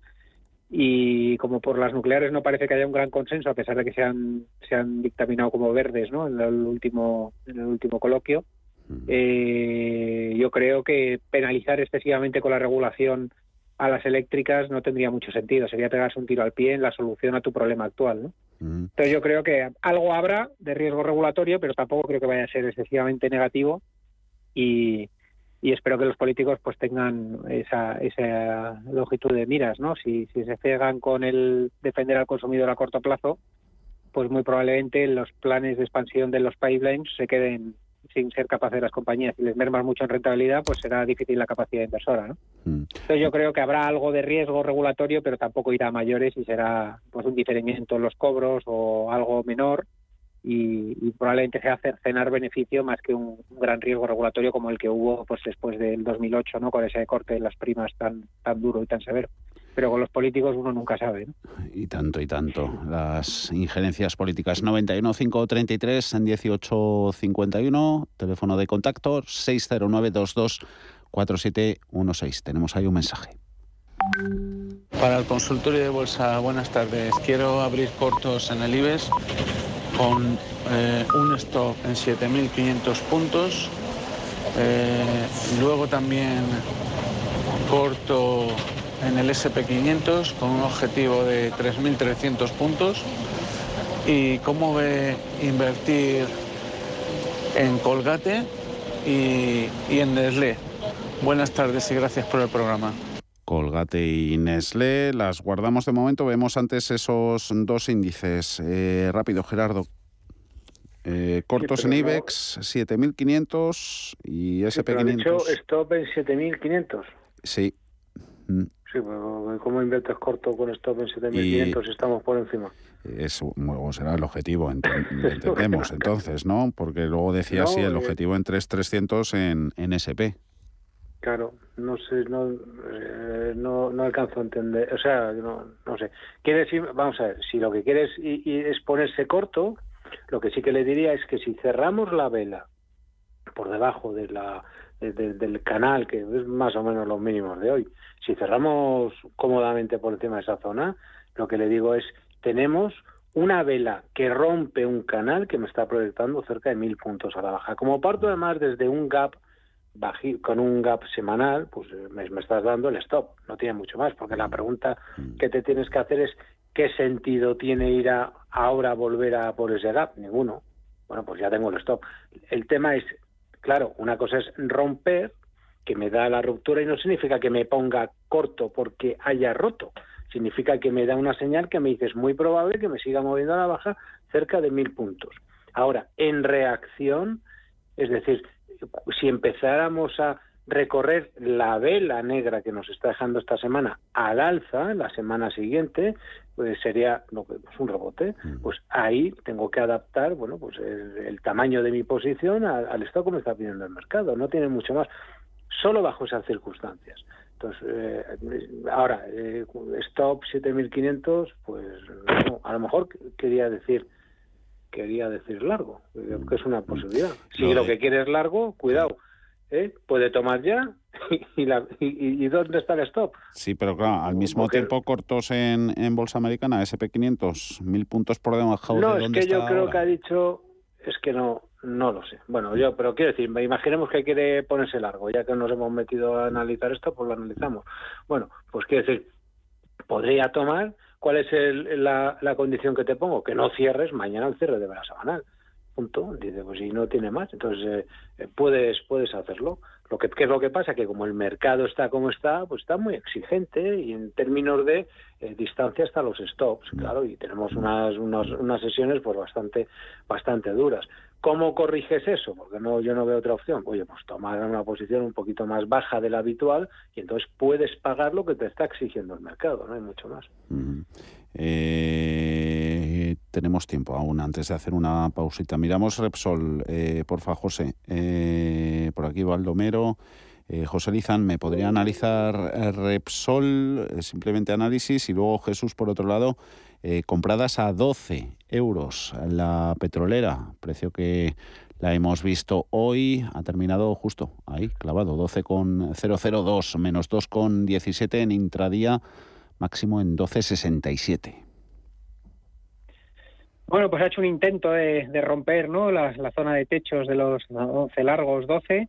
Y 0.70 1.36
como 1.38 1.60
por 1.60 1.78
las 1.78 1.92
nucleares 1.92 2.32
no 2.32 2.42
parece 2.42 2.68
que 2.68 2.74
haya 2.74 2.86
un 2.86 2.92
gran 2.92 3.10
consenso, 3.10 3.50
a 3.50 3.54
pesar 3.54 3.76
de 3.76 3.84
que 3.84 3.92
se 3.92 4.02
han, 4.02 4.44
se 4.68 4.76
han 4.76 5.02
dictaminado 5.02 5.50
como 5.50 5.72
verdes, 5.72 6.10
¿no? 6.12 6.28
En 6.28 6.40
el 6.40 6.54
último, 6.54 7.32
en 7.46 7.58
el 7.58 7.66
último 7.66 7.98
coloquio, 7.98 8.44
mm. 8.88 9.04
eh, 9.08 10.34
yo 10.36 10.50
creo 10.50 10.82
que 10.82 11.20
penalizar 11.30 11.80
excesivamente 11.80 12.40
con 12.40 12.52
la 12.52 12.58
regulación 12.58 13.30
a 13.80 13.88
las 13.88 14.04
eléctricas 14.04 14.68
no 14.68 14.82
tendría 14.82 15.10
mucho 15.10 15.32
sentido. 15.32 15.66
Sería 15.66 15.88
pegarse 15.88 16.18
un 16.18 16.26
tiro 16.26 16.42
al 16.42 16.52
pie 16.52 16.74
en 16.74 16.82
la 16.82 16.92
solución 16.92 17.34
a 17.34 17.40
tu 17.40 17.50
problema 17.50 17.86
actual. 17.86 18.24
¿no? 18.24 18.32
Mm. 18.60 18.84
Entonces 18.90 19.10
yo 19.10 19.22
creo 19.22 19.42
que 19.42 19.70
algo 19.80 20.12
habrá 20.12 20.50
de 20.58 20.74
riesgo 20.74 21.02
regulatorio, 21.02 21.58
pero 21.58 21.72
tampoco 21.72 22.06
creo 22.06 22.20
que 22.20 22.26
vaya 22.26 22.44
a 22.44 22.48
ser 22.48 22.66
excesivamente 22.66 23.30
negativo 23.30 23.80
y, 24.52 25.08
y 25.62 25.72
espero 25.72 25.96
que 25.96 26.04
los 26.04 26.18
políticos 26.18 26.58
pues 26.62 26.76
tengan 26.76 27.38
esa, 27.48 27.96
esa 28.02 28.82
longitud 28.92 29.34
de 29.34 29.46
miras. 29.46 29.80
¿no? 29.80 29.96
Si, 29.96 30.26
si 30.34 30.44
se 30.44 30.58
cegan 30.58 31.00
con 31.00 31.24
el 31.24 31.72
defender 31.80 32.18
al 32.18 32.26
consumidor 32.26 32.68
a 32.68 32.76
corto 32.76 33.00
plazo, 33.00 33.38
pues 34.12 34.30
muy 34.30 34.42
probablemente 34.42 35.06
los 35.06 35.32
planes 35.40 35.78
de 35.78 35.84
expansión 35.84 36.30
de 36.30 36.40
los 36.40 36.54
pipelines 36.56 37.08
se 37.16 37.26
queden 37.26 37.76
sin 38.12 38.30
ser 38.30 38.46
capaces 38.46 38.76
de 38.76 38.82
las 38.82 38.90
compañías 38.90 39.34
y 39.38 39.42
les 39.42 39.56
mermas 39.56 39.84
mucho 39.84 40.04
en 40.04 40.10
rentabilidad, 40.10 40.62
pues 40.64 40.78
será 40.80 41.04
difícil 41.04 41.38
la 41.38 41.46
capacidad 41.46 41.84
inversora. 41.84 42.28
¿no? 42.28 42.34
Mm. 42.64 42.84
Entonces 42.94 43.20
yo 43.20 43.30
creo 43.30 43.52
que 43.52 43.60
habrá 43.60 43.86
algo 43.86 44.12
de 44.12 44.22
riesgo 44.22 44.62
regulatorio, 44.62 45.22
pero 45.22 45.36
tampoco 45.36 45.72
irá 45.72 45.88
a 45.88 45.92
mayores 45.92 46.36
y 46.36 46.44
será 46.44 47.00
pues 47.10 47.26
un 47.26 47.34
diferimiento 47.34 47.96
en 47.96 48.02
los 48.02 48.14
cobros 48.16 48.62
o 48.66 49.12
algo 49.12 49.42
menor 49.44 49.86
y, 50.42 50.96
y 51.00 51.10
probablemente 51.12 51.60
sea 51.60 51.74
hacer 51.74 51.98
cenar 52.02 52.30
beneficio 52.30 52.82
más 52.82 53.00
que 53.02 53.14
un, 53.14 53.38
un, 53.50 53.58
gran 53.60 53.80
riesgo 53.80 54.06
regulatorio 54.06 54.52
como 54.52 54.70
el 54.70 54.78
que 54.78 54.88
hubo 54.88 55.24
pues 55.26 55.40
después 55.44 55.78
del 55.78 56.02
2008, 56.02 56.60
¿no? 56.60 56.70
con 56.70 56.84
ese 56.84 57.04
corte 57.06 57.34
de 57.34 57.40
las 57.40 57.56
primas 57.56 57.92
tan, 57.98 58.24
tan 58.42 58.60
duro 58.60 58.82
y 58.82 58.86
tan 58.86 59.00
severo 59.00 59.28
pero 59.74 59.90
con 59.90 60.00
los 60.00 60.08
políticos 60.10 60.56
uno 60.56 60.72
nunca 60.72 60.96
sabe. 60.98 61.26
¿no? 61.26 61.34
Y 61.72 61.86
tanto, 61.86 62.20
y 62.20 62.26
tanto. 62.26 62.70
Las 62.88 63.50
injerencias 63.52 64.16
políticas 64.16 64.62
91 64.62 65.12
533 65.14 66.14
en 66.14 66.24
1851, 66.24 68.08
teléfono 68.16 68.56
de 68.56 68.66
contacto 68.66 69.22
609 69.26 70.10
22 70.10 70.60
4716. 71.10 72.42
Tenemos 72.42 72.76
ahí 72.76 72.86
un 72.86 72.94
mensaje. 72.94 73.30
Para 75.00 75.18
el 75.18 75.24
consultorio 75.24 75.80
de 75.80 75.88
bolsa, 75.88 76.38
buenas 76.38 76.70
tardes. 76.70 77.12
Quiero 77.24 77.60
abrir 77.60 77.88
cortos 77.98 78.50
en 78.50 78.62
el 78.62 78.74
IBEX 78.74 79.10
con 79.96 80.38
eh, 80.70 81.06
un 81.14 81.34
stop 81.36 81.76
en 81.84 81.92
7.500 81.92 83.00
puntos. 83.02 83.68
Eh, 84.56 85.26
luego 85.60 85.86
también 85.86 86.44
corto 87.70 88.48
en 89.02 89.18
el 89.18 89.30
SP500 89.30 90.34
con 90.34 90.50
un 90.50 90.62
objetivo 90.62 91.24
de 91.24 91.52
3.300 91.52 92.50
puntos. 92.52 93.02
¿Y 94.06 94.38
cómo 94.38 94.74
ve 94.74 95.16
invertir 95.42 96.26
en 97.56 97.78
Colgate 97.78 98.44
y, 99.06 99.66
y 99.90 100.00
en 100.00 100.14
Nestlé? 100.14 100.56
Buenas 101.22 101.52
tardes 101.52 101.90
y 101.90 101.94
gracias 101.94 102.26
por 102.26 102.40
el 102.40 102.48
programa. 102.48 102.92
Colgate 103.44 104.06
y 104.06 104.38
Nestlé. 104.38 105.12
Las 105.12 105.40
guardamos 105.40 105.84
de 105.84 105.92
momento. 105.92 106.24
Vemos 106.24 106.56
antes 106.56 106.90
esos 106.90 107.50
dos 107.52 107.88
índices. 107.88 108.62
Eh, 108.64 109.10
rápido, 109.12 109.42
Gerardo. 109.42 109.86
Eh, 111.02 111.42
cortos 111.46 111.84
en 111.84 111.94
IBEX, 111.94 112.58
7.500 112.58 114.16
y 114.22 114.62
SP500. 114.62 115.40
Sí, 115.40 115.52
stop 115.52 115.92
en 115.94 116.04
7.500. 116.04 117.02
Sí. 117.42 117.74
Sí, 118.92 118.98
¿cómo 118.98 119.82
inviertes 119.82 120.16
corto 120.18 120.56
con 120.56 120.70
stop 120.70 121.00
en 121.00 121.06
7.500 121.06 121.84
si 121.84 121.90
estamos 121.90 122.22
por 122.24 122.38
encima? 122.38 122.72
Es, 123.04 123.40
será 123.92 124.14
el 124.14 124.24
objetivo, 124.24 124.70
entendemos 125.22 125.92
entonces, 125.92 126.44
¿no? 126.44 126.72
Porque 126.74 127.02
luego 127.02 127.32
decía 127.32 127.66
sí, 127.66 127.80
el 127.80 127.92
eh, 127.92 127.96
objetivo 127.96 128.34
en 128.34 128.42
3.300 128.42 129.34
en, 129.36 129.70
en 129.76 129.92
SP. 129.94 130.34
Claro, 131.20 131.54
no 131.76 131.96
sé, 131.98 132.24
no, 132.28 132.50
eh, 132.50 133.52
no, 133.54 133.90
no, 133.90 134.02
alcanzo 134.02 134.40
a 134.40 134.42
entender, 134.42 134.92
o 134.92 134.98
sea, 134.98 135.32
no, 135.32 135.66
no 135.86 135.98
sé. 135.98 136.10
Quiere 136.42 136.60
decir, 136.60 136.82
vamos 136.94 137.20
a 137.20 137.28
ver, 137.28 137.36
si 137.50 137.58
lo 137.58 137.70
que 137.70 137.84
quieres 137.84 138.10
y, 138.18 138.58
es 138.60 138.80
ponerse 138.80 139.26
corto, 139.26 139.76
lo 140.28 140.40
que 140.40 140.50
sí 140.50 140.62
que 140.62 140.72
le 140.72 140.82
diría 140.82 141.12
es 141.12 141.24
que 141.26 141.38
si 141.38 141.54
cerramos 141.62 142.12
la 142.12 142.28
vela 142.28 142.66
por 143.54 143.70
debajo 143.70 144.14
de 144.14 144.28
la, 144.28 144.64
del 145.00 145.62
canal, 145.62 146.06
que 146.06 146.18
es 146.18 146.46
más 146.46 146.76
o 146.76 146.82
menos 146.82 147.06
los 147.08 147.20
mínimos 147.20 147.60
de 147.60 147.70
hoy, 147.70 147.88
si 148.24 148.34
cerramos 148.34 149.14
cómodamente 149.36 149.98
por 149.98 150.12
encima 150.12 150.36
de 150.36 150.42
esa 150.42 150.58
zona, 150.58 150.96
lo 151.36 151.48
que 151.48 151.56
le 151.56 151.68
digo 151.68 151.94
es, 151.94 152.04
tenemos 152.42 152.94
una 153.32 153.62
vela 153.62 154.02
que 154.14 154.28
rompe 154.28 154.84
un 154.84 155.02
canal 155.02 155.46
que 155.46 155.58
me 155.58 155.66
está 155.66 155.86
proyectando 155.86 156.42
cerca 156.42 156.70
de 156.70 156.76
mil 156.76 156.96
puntos 156.96 157.36
a 157.36 157.42
la 157.42 157.52
baja. 157.52 157.76
Como 157.76 158.00
parto 158.00 158.26
además 158.26 158.58
desde 158.58 158.88
un 158.88 159.08
gap 159.08 159.34
con 160.40 160.60
un 160.60 160.82
gap 160.82 161.02
semanal, 161.14 161.66
pues 161.70 161.88
eh, 161.92 162.08
me, 162.10 162.24
estás 162.40 162.62
dando 162.62 162.88
el 162.88 162.96
stop, 162.96 163.30
no 163.48 163.56
tiene 163.56 163.74
mucho 163.74 163.98
más, 163.98 164.14
porque 164.14 164.36
la 164.36 164.48
pregunta 164.48 164.96
mm. 165.16 165.36
que 165.36 165.48
te 165.48 165.62
tienes 165.62 165.90
que 165.90 165.98
hacer 165.98 166.20
es 166.20 166.30
¿qué 166.74 166.88
sentido 166.96 167.56
tiene 167.56 167.90
ir 167.90 168.08
a 168.08 168.32
ahora 168.50 168.94
volver 168.94 169.34
a 169.34 169.54
por 169.54 169.72
ese 169.72 169.92
gap? 169.92 170.16
Ninguno. 170.16 170.62
Bueno, 171.08 171.24
pues 171.24 171.40
ya 171.40 171.50
tengo 171.50 171.70
el 171.70 171.78
stop. 171.78 172.02
El 172.50 172.66
tema 172.66 172.94
es, 172.94 173.04
claro, 173.60 173.94
una 173.98 174.16
cosa 174.16 174.38
es 174.38 174.52
romper, 174.56 175.32
que 175.84 175.96
me 175.96 176.10
da 176.10 176.28
la 176.28 176.42
ruptura 176.42 176.82
y 176.82 176.86
no 176.86 176.96
significa 176.96 177.40
que 177.40 177.50
me 177.50 177.64
ponga 177.64 178.10
corto 178.28 178.72
porque 178.72 179.16
haya 179.20 179.54
roto. 179.54 179.92
Significa 180.32 180.78
que 180.78 180.92
me 180.92 181.06
da 181.06 181.16
una 181.16 181.34
señal 181.34 181.68
que 181.68 181.80
me 181.80 181.88
dice 181.88 182.06
es 182.06 182.14
muy 182.14 182.34
probable 182.34 182.78
que 182.78 182.88
me 182.88 182.98
siga 182.98 183.22
moviendo 183.22 183.54
a 183.54 183.58
la 183.58 183.66
baja 183.66 183.96
cerca 184.30 184.60
de 184.60 184.70
mil 184.70 184.94
puntos. 184.94 185.34
Ahora, 185.72 186.08
en 186.16 186.44
reacción, 186.44 187.40
es 187.96 188.10
decir, 188.10 188.42
si 189.20 189.28
empezáramos 189.28 190.18
a 190.20 190.40
recorrer 190.66 191.30
la 191.38 191.78
vela 191.78 192.22
negra 192.22 192.62
que 192.62 192.72
nos 192.72 192.88
está 192.88 193.08
dejando 193.08 193.38
esta 193.38 193.56
semana 193.56 193.98
al 194.14 194.40
alza, 194.40 194.94
la 194.94 195.10
semana 195.10 195.50
siguiente, 195.50 196.14
pues 196.54 196.78
sería 196.80 197.24
pues 197.30 197.78
un 197.78 197.88
rebote. 197.88 198.34
Mm. 198.44 198.62
Pues 198.62 198.78
ahí 198.88 199.32
tengo 199.44 199.70
que 199.70 199.80
adaptar, 199.80 200.34
bueno, 200.34 200.58
pues 200.58 200.78
el, 200.78 201.40
tamaño 201.42 201.82
de 201.82 201.90
mi 201.90 202.02
posición 202.02 202.64
al, 202.64 203.02
estado 203.02 203.24
como 203.24 203.38
está 203.38 203.54
pidiendo 203.54 203.84
el 203.84 203.90
mercado. 203.92 204.36
No 204.36 204.48
tiene 204.48 204.68
mucho 204.68 204.94
más, 204.94 205.08
solo 205.82 206.02
bajo 206.02 206.24
esas 206.24 206.44
circunstancias. 206.46 207.20
Entonces, 207.54 207.82
eh, 207.88 208.24
ahora, 208.90 209.24
eh, 209.28 209.66
stop 210.08 210.44
7500, 210.50 211.54
pues 211.66 211.86
a 212.62 212.72
lo 212.72 212.78
mejor 212.78 213.08
quería 213.36 213.68
decir 213.68 214.06
quería 214.90 215.28
decir 215.28 215.62
largo, 215.62 216.00
que 216.14 216.54
es 216.54 216.66
una 216.66 216.82
posibilidad. 216.82 217.30
Si 217.56 217.72
lo 217.72 217.84
que 217.84 217.98
quieres 217.98 218.28
largo, 218.28 218.74
cuidado, 218.76 219.18
¿eh? 219.70 219.94
puede 220.06 220.30
tomar 220.30 220.62
ya 220.62 220.90
y, 221.56 221.66
la, 221.66 221.86
y, 221.98 222.48
dónde 222.48 222.78
está 222.78 222.94
el 222.94 223.00
stop. 223.00 223.32
Sí, 223.52 223.74
pero 223.74 223.96
claro, 223.96 224.22
al 224.22 224.34
mismo 224.34 224.68
tiempo 224.68 225.02
cortos 225.02 225.50
en, 225.50 225.92
en 225.96 226.16
bolsa 226.16 226.38
americana, 226.38 226.82
SP500, 226.82 227.82
mil 227.82 228.06
puntos 228.06 228.38
por 228.38 228.56
debajo 228.56 228.98
no, 228.98 229.16
de 229.16 229.24
es 229.24 229.32
que 229.32 229.46
yo 229.46 229.64
creo 229.66 229.90
que 229.90 229.98
ha 229.98 230.04
dicho, 230.04 230.62
es 231.04 231.16
que 231.18 231.32
no, 231.32 231.62
no 231.82 232.12
lo 232.12 232.24
sé. 232.26 232.38
Bueno, 232.48 232.76
yo, 232.76 232.96
pero 232.96 233.14
quiero 233.14 233.32
decir, 233.32 233.50
imaginemos 233.60 234.08
que 234.08 234.24
quiere 234.24 234.62
ponerse 234.62 235.00
largo, 235.00 235.30
ya 235.30 235.44
que 235.44 235.54
nos 235.54 235.70
hemos 235.70 235.90
metido 235.90 236.38
a 236.38 236.46
analizar 236.46 236.92
esto, 236.92 237.14
pues 237.14 237.28
lo 237.28 237.34
analizamos. 237.34 237.84
Bueno, 238.28 238.48
pues 238.70 238.86
quiero 238.86 239.06
decir, 239.06 239.28
podría 240.06 240.52
tomar 240.52 240.94
¿Cuál 241.20 241.36
es 241.36 241.46
la, 241.98 242.54
condición 242.56 242.94
que 242.94 243.04
te 243.04 243.14
pongo? 243.14 243.44
Que 243.44 243.54
no 243.54 243.68
cierres 243.76 244.10
mañana 244.10 244.48
el 244.48 244.58
cierre 244.58 244.78
de 244.78 244.88
la 244.88 245.04
semanal. 245.04 245.44
Punto. 245.94 246.34
Dice, 246.40 246.62
pues 246.64 246.78
si 246.78 246.90
no 246.90 247.06
tiene 247.06 247.30
más, 247.30 247.52
entonces 247.52 248.06
eh, 248.38 248.48
puedes, 248.54 248.98
puedes 249.08 249.34
hacerlo. 249.34 249.78
Lo 250.10 250.18
que, 250.18 250.28
¿Qué 250.28 250.44
es 250.44 250.50
lo 250.50 250.58
que 250.58 250.70
pasa? 250.70 250.94
Que 250.94 251.06
como 251.06 251.24
el 251.24 251.34
mercado 251.34 251.84
está 251.84 252.08
como 252.08 252.30
está, 252.30 252.66
pues 252.66 252.82
está 252.82 252.96
muy 252.96 253.14
exigente 253.14 254.00
y 254.00 254.12
en 254.12 254.32
términos 254.32 254.84
de 254.84 255.06
eh, 255.40 255.54
distancia 255.56 256.04
hasta 256.04 256.20
los 256.20 256.36
stops, 256.38 256.90
claro, 256.90 257.24
y 257.24 257.36
tenemos 257.36 257.72
unas, 257.72 258.16
unas, 258.18 258.48
unas 258.48 258.80
sesiones 258.80 259.20
pues 259.22 259.38
bastante, 259.38 259.86
bastante 260.26 260.70
duras. 260.70 261.06
¿Cómo 261.40 261.74
corriges 261.74 262.26
eso? 262.28 262.54
Porque 262.54 262.78
no, 262.80 263.00
yo 263.00 263.14
no 263.14 263.24
veo 263.24 263.38
otra 263.38 263.54
opción. 263.54 263.82
Oye, 263.86 264.04
pues 264.04 264.18
tomar 264.26 264.62
una 264.62 264.84
posición 264.84 265.22
un 265.22 265.32
poquito 265.32 265.64
más 265.64 265.88
baja 265.88 266.20
de 266.20 266.28
la 266.28 266.40
habitual 266.40 266.88
y 267.14 267.20
entonces 267.20 267.48
puedes 267.56 267.96
pagar 267.96 268.34
lo 268.34 268.44
que 268.44 268.56
te 268.56 268.66
está 268.66 268.84
exigiendo 268.84 269.34
el 269.34 269.40
mercado, 269.40 269.86
no 269.88 269.94
hay 269.94 270.00
mucho 270.00 270.28
más. 270.28 270.44
Eh, 271.54 273.19
tenemos 273.50 273.86
tiempo 273.86 274.14
aún 274.14 274.40
antes 274.40 274.68
de 274.68 274.74
hacer 274.74 274.94
una 274.94 275.30
pausita. 275.30 275.76
Miramos 275.76 276.18
Repsol, 276.18 276.84
eh, 276.86 277.24
porfa, 277.26 277.54
José. 277.54 277.94
Eh, 278.06 279.10
por 279.14 279.26
aquí 279.26 279.42
Valdomero. 279.42 280.18
Eh, 280.72 280.86
José 280.86 281.10
Lizán, 281.10 281.44
¿me 281.44 281.58
podría 281.58 281.88
analizar 281.88 282.54
Repsol, 282.94 284.08
simplemente 284.20 284.72
análisis, 284.72 285.28
y 285.28 285.32
luego 285.32 285.58
Jesús, 285.58 285.96
por 285.96 286.08
otro 286.08 286.28
lado, 286.28 286.56
eh, 287.02 287.22
compradas 287.26 287.80
a 287.80 287.92
12 287.92 288.52
euros 288.68 289.34
la 289.48 289.96
petrolera, 289.98 290.74
precio 290.78 291.10
que 291.10 291.56
la 291.98 292.14
hemos 292.14 292.44
visto 292.44 292.86
hoy, 292.90 293.44
ha 293.52 293.62
terminado 293.64 294.14
justo 294.14 294.52
ahí, 294.64 294.90
clavado, 294.90 295.34
12,002, 295.34 296.96
menos 296.98 297.28
2,17 297.28 298.34
en 298.40 298.52
intradía, 298.52 299.22
máximo 299.78 300.20
en 300.20 300.36
12,67. 300.36 301.69
Bueno, 303.90 304.08
pues 304.08 304.22
ha 304.22 304.26
hecho 304.28 304.40
un 304.40 304.46
intento 304.46 304.92
de, 304.92 305.26
romper 305.42 305.88
¿no? 305.88 306.12
La, 306.12 306.32
zona 306.54 306.76
de 306.76 306.86
techos 306.86 307.26
de 307.26 307.34
los 307.34 307.64
11 307.68 308.22
largos, 308.22 308.68
12, 308.68 309.08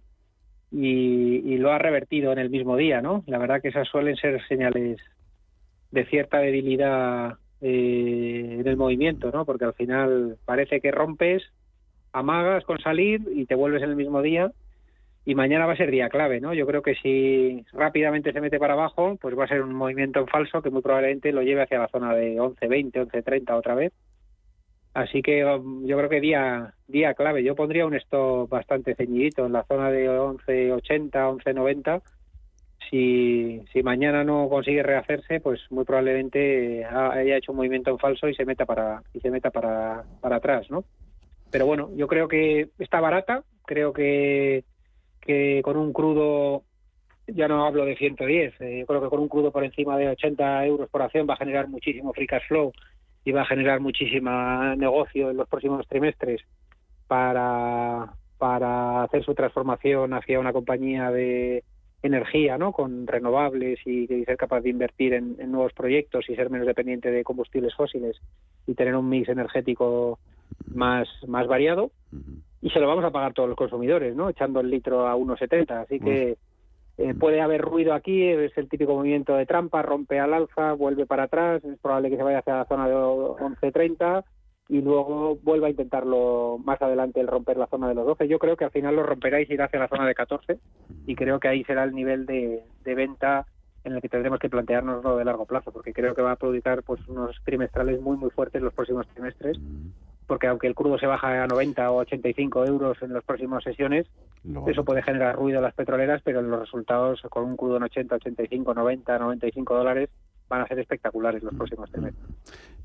y, 0.72 1.54
y, 1.54 1.58
lo 1.60 1.72
ha 1.72 1.78
revertido 1.78 2.32
en 2.32 2.40
el 2.40 2.50
mismo 2.50 2.76
día, 2.76 3.00
¿no? 3.00 3.24
La 3.28 3.38
verdad 3.38 3.62
que 3.62 3.68
esas 3.68 3.88
suelen 3.88 4.16
ser 4.16 4.42
señales 4.48 4.98
de 5.92 6.06
cierta 6.06 6.40
debilidad 6.40 7.38
eh, 7.62 8.58
en 8.60 8.68
el 8.68 8.76
movimiento, 8.76 9.30
¿no? 9.32 9.46
Porque 9.46 9.66
al 9.66 9.76
final 9.76 10.38
parece 10.46 10.82
que 10.82 10.90
rompes, 10.90 11.44
amagas 12.12 12.64
con 12.64 12.80
salir 12.80 13.22
y 13.36 13.46
te 13.46 13.54
vuelves 13.54 13.84
en 13.84 13.92
el 13.92 13.96
mismo 13.96 14.24
día 14.24 14.52
y 15.26 15.36
mañana 15.36 15.68
va 15.68 15.74
a 15.74 15.78
ser 15.78 15.92
día 15.92 16.10
clave, 16.10 16.42
¿no? 16.42 16.56
Yo 16.56 16.66
creo 16.66 16.82
que 16.82 16.96
si 16.96 17.64
rápidamente 17.72 18.34
se 18.34 18.42
mete 18.42 18.58
para 18.58 18.74
abajo, 18.74 19.16
pues 19.22 19.38
va 19.38 19.44
a 19.44 19.48
ser 19.48 19.62
un 19.62 19.76
movimiento 19.76 20.22
en 20.22 20.28
falso 20.28 20.64
que 20.64 20.72
muy 20.72 20.82
probablemente 20.82 21.32
lo 21.32 21.44
lleve 21.44 21.62
hacia 21.62 21.78
la 21.78 21.88
zona 21.90 22.16
de 22.16 22.38
11.20, 22.38 23.12
11.30 23.12 23.56
otra 23.56 23.76
vez. 23.76 23.94
Así 24.94 25.22
que 25.22 25.46
um, 25.46 25.86
yo 25.86 25.98
creo 25.98 26.10
que 26.10 26.20
día 26.20 26.74
día 26.88 27.14
clave. 27.14 27.44
Yo 27.44 27.56
pondría 27.56 27.86
un 27.86 27.96
stop 27.96 28.50
bastante 28.50 28.96
ceñidito 28.96 29.46
en 29.46 29.54
la 29.54 29.64
zona 29.64 29.90
de 29.90 30.10
11.80, 30.10 31.12
11.90 31.12 32.02
si, 32.92 33.62
si 33.72 33.84
mañana 33.84 34.24
no 34.24 34.50
consigue 34.50 34.84
rehacerse, 34.84 35.40
pues 35.40 35.62
muy 35.70 35.86
probablemente 35.86 36.86
haya 36.86 37.38
hecho 37.38 37.54
un 37.54 37.58
movimiento 37.58 37.90
en 37.90 37.98
falso 37.98 38.28
y 38.28 38.36
se 38.36 38.46
meta 38.46 38.66
para 38.66 39.02
y 39.14 39.22
se 39.22 39.32
meta 39.32 39.50
para, 39.50 40.04
para 40.20 40.36
atrás, 40.36 40.70
¿no? 40.70 40.84
Pero 41.50 41.66
bueno, 41.66 41.90
yo 41.96 42.08
creo 42.08 42.28
que 42.28 42.70
está 42.80 43.00
barata, 43.00 43.44
creo 43.66 43.94
que, 43.94 44.66
que 45.22 45.62
con 45.64 45.78
un 45.78 45.94
crudo, 45.94 46.64
ya 47.28 47.48
no 47.48 47.66
hablo 47.66 47.86
de 47.86 47.96
110, 47.96 48.56
eh, 48.60 48.86
creo 48.86 49.02
que 49.02 49.10
con 49.10 49.20
un 49.22 49.30
crudo 49.30 49.52
por 49.52 49.64
encima 49.64 49.98
de 49.98 50.10
80 50.10 50.66
euros 50.66 50.90
por 50.90 51.02
acción 51.02 51.28
va 51.30 51.36
a 51.36 51.38
generar 51.38 51.70
muchísimo 51.70 52.14
free 52.14 52.28
cash 52.28 52.48
flow 52.48 52.74
y 53.24 53.32
va 53.32 53.42
a 53.42 53.46
generar 53.46 53.80
muchísimo 53.80 54.32
negocio 54.76 55.30
en 55.30 55.38
los 55.38 55.48
próximos 55.48 55.88
trimestres 55.88 56.42
para, 57.08 58.14
para 58.38 59.04
hacer 59.04 59.24
su 59.24 59.36
transformación 59.36 60.14
hacia 60.14 60.40
una 60.40 60.54
compañía 60.54 61.12
de, 61.12 61.64
energía, 62.04 62.58
¿no? 62.58 62.72
Con 62.72 63.06
renovables 63.08 63.80
y, 63.86 64.08
ser 64.08 64.38
capaz 64.38 64.62
de 64.62 64.70
invertir 64.70 65.14
en, 65.14 65.38
nuevos 65.52 65.74
proyectos 65.74 66.30
y 66.30 66.36
ser 66.36 66.50
menos 66.50 66.68
dependiente 66.68 67.12
de 67.12 67.24
combustibles 67.24 67.76
fósiles 67.76 68.20
y 68.66 68.74
tener 68.74 68.96
un 68.96 69.10
mix 69.10 69.30
energético 69.30 70.20
más, 70.74 71.08
más 71.28 71.48
variado. 71.48 71.92
Y 72.62 72.70
se 72.70 72.80
lo 72.80 72.88
vamos 72.88 73.06
a 73.06 73.12
pagar 73.12 73.34
todos 73.34 73.50
los 73.50 73.58
consumidores, 73.58 74.16
¿no? 74.16 74.30
Echando 74.30 74.60
el 74.60 74.70
litro 74.70 75.08
a 75.08 75.16
1,70. 75.16 75.84
Así 75.84 76.00
que 76.00 76.38
eh, 77.02 77.16
puede 77.16 77.42
haber 77.42 77.62
ruido 77.62 77.94
aquí, 77.94 78.24
es 78.24 78.56
el 78.58 78.70
típico 78.70 78.94
movimiento 78.94 79.36
de 79.36 79.46
trampa, 79.46 79.82
rompe 79.82 80.20
al 80.20 80.34
alza, 80.34 80.74
vuelve 80.74 81.06
para 81.06 81.24
atrás, 81.24 81.64
es 81.64 81.80
probable 81.80 82.10
que 82.10 82.18
se 82.18 82.24
vaya 82.24 82.40
hacia 82.40 82.58
la 82.58 82.66
zona 82.66 82.88
de 82.88 82.94
11.30 82.94 84.24
y 84.70 84.82
luego 84.82 85.36
vuelva 85.44 85.68
a 85.68 85.72
intentarlo 85.72 86.58
más 86.64 86.82
adelante 86.82 87.20
el 87.20 87.28
romper 87.28 87.58
la 87.58 87.68
zona 87.68 87.90
de 87.90 87.96
los 87.96 88.06
12. 88.06 88.28
Yo 88.28 88.40
creo 88.40 88.56
que 88.56 88.66
al 88.66 88.72
final 88.72 88.96
lo 88.96 89.04
romperá 89.04 89.42
y 89.42 89.48
irá 89.50 89.66
hacia 89.66 89.80
la 89.80 89.88
zona 89.88 90.08
de 90.08 90.14
14 90.14 90.60
y 91.08 91.16
creo 91.16 91.40
que 91.40 91.48
ahí 91.48 91.64
será 91.64 91.84
el 91.84 91.94
nivel 91.94 92.26
de, 92.26 92.64
venta 92.86 93.46
en 93.84 93.94
el 93.94 94.02
que 94.02 94.08
tendremos 94.08 94.40
que 94.40 94.50
plantearnos 94.50 95.04
lo 95.04 95.18
de 95.18 95.26
largo 95.26 95.46
plazo, 95.46 95.72
porque 95.72 95.92
creo 95.92 96.14
que 96.14 96.22
va 96.22 96.34
a 96.34 96.36
producir 96.36 96.84
pues 96.86 97.06
unos 97.08 97.36
trimestrales 97.44 98.00
muy 98.00 98.16
muy 98.16 98.30
fuertes 98.30 98.62
los 98.62 98.74
próximos 98.74 99.08
trimestres, 99.08 99.58
porque 100.32 100.48
aunque 100.48 100.66
el 100.68 100.76
crudo 100.76 100.98
se 100.98 101.08
baja 101.08 101.44
a 101.44 101.46
90 101.46 101.92
o 101.92 101.98
85 101.98 102.66
euros 102.66 102.98
en 103.02 103.12
las 103.12 103.22
próximas 103.22 103.62
sesiones, 103.66 104.08
eso 104.66 104.86
puede 104.86 105.04
generar 105.04 105.36
ruido 105.36 105.60
a 105.60 105.62
las 105.62 105.74
petroleras, 105.74 106.22
pero 106.24 106.42
los 106.42 106.62
resultados 106.62 107.22
con 107.30 107.44
un 107.44 107.58
crudo 107.58 107.76
en 107.76 107.84
80, 107.84 108.16
85, 108.16 108.74
90, 108.74 109.20
95 109.20 109.76
dólares 109.76 110.10
van 110.48 110.62
a 110.62 110.68
ser 110.68 110.80
espectaculares 110.80 111.44
los 111.44 111.54
próximos 111.54 111.92
trimestres. 111.92 112.26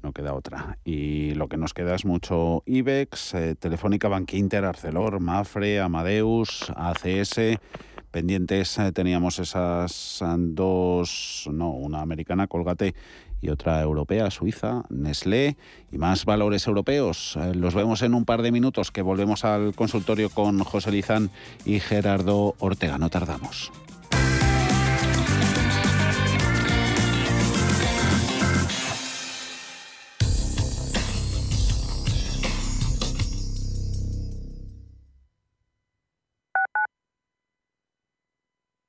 No 0.02 0.10
queda 0.10 0.34
otra. 0.34 0.76
Y 0.84 1.36
lo 1.36 1.46
que 1.46 1.56
nos 1.56 1.72
queda 1.72 1.94
es 1.94 2.04
mucho 2.04 2.64
IBEX, 2.66 3.34
eh, 3.34 3.54
Telefónica, 3.54 4.08
Bankinter, 4.08 4.64
Arcelor, 4.64 5.20
Mafre, 5.20 5.78
Amadeus, 5.78 6.72
ACS 6.74 7.60
pendientes 8.16 8.78
eh, 8.78 8.92
teníamos 8.92 9.38
esas 9.38 10.22
eh, 10.22 10.24
dos, 10.38 11.46
no, 11.52 11.72
una 11.72 12.00
americana, 12.00 12.46
Colgate, 12.46 12.94
y 13.46 13.48
otra 13.48 13.80
europea, 13.80 14.30
Suiza, 14.30 14.82
Nestlé, 14.90 15.56
y 15.92 15.98
más 15.98 16.24
valores 16.24 16.66
europeos. 16.66 17.38
Eh, 17.40 17.54
los 17.54 17.74
vemos 17.74 18.02
en 18.02 18.14
un 18.14 18.24
par 18.24 18.42
de 18.42 18.50
minutos 18.50 18.90
que 18.90 19.02
volvemos 19.02 19.44
al 19.44 19.74
consultorio 19.74 20.30
con 20.30 20.58
José 20.64 20.90
Lizán 20.90 21.30
y 21.64 21.78
Gerardo 21.78 22.56
Ortega. 22.58 22.98
No 22.98 23.08
tardamos. 23.08 23.70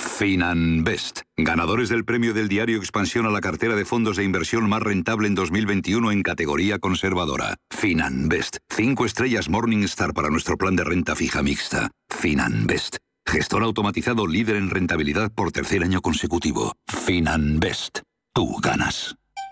Finanbest, 0.00 1.20
ganadores 1.36 1.88
del 1.88 2.04
premio 2.04 2.32
del 2.34 2.48
diario 2.48 2.78
Expansión 2.78 3.26
a 3.26 3.30
la 3.30 3.40
cartera 3.40 3.74
de 3.74 3.84
fondos 3.84 4.16
de 4.16 4.24
inversión 4.24 4.68
más 4.68 4.82
rentable 4.82 5.28
en 5.28 5.34
2021 5.34 6.10
en 6.12 6.22
categoría 6.22 6.78
conservadora. 6.78 7.56
Finanbest, 7.70 8.58
5 8.70 9.04
estrellas 9.06 9.48
Morningstar 9.48 10.12
para 10.14 10.30
nuestro 10.30 10.56
plan 10.56 10.76
de 10.76 10.84
renta 10.84 11.14
fija 11.14 11.42
mixta. 11.42 11.90
Finanbest, 12.08 12.96
gestor 13.26 13.62
automatizado 13.62 14.26
líder 14.26 14.56
en 14.56 14.70
rentabilidad 14.70 15.32
por 15.32 15.52
tercer 15.52 15.82
año 15.82 16.00
consecutivo. 16.00 16.72
Finanbest, 16.88 18.00
tú 18.34 18.56
ganas. 18.62 19.19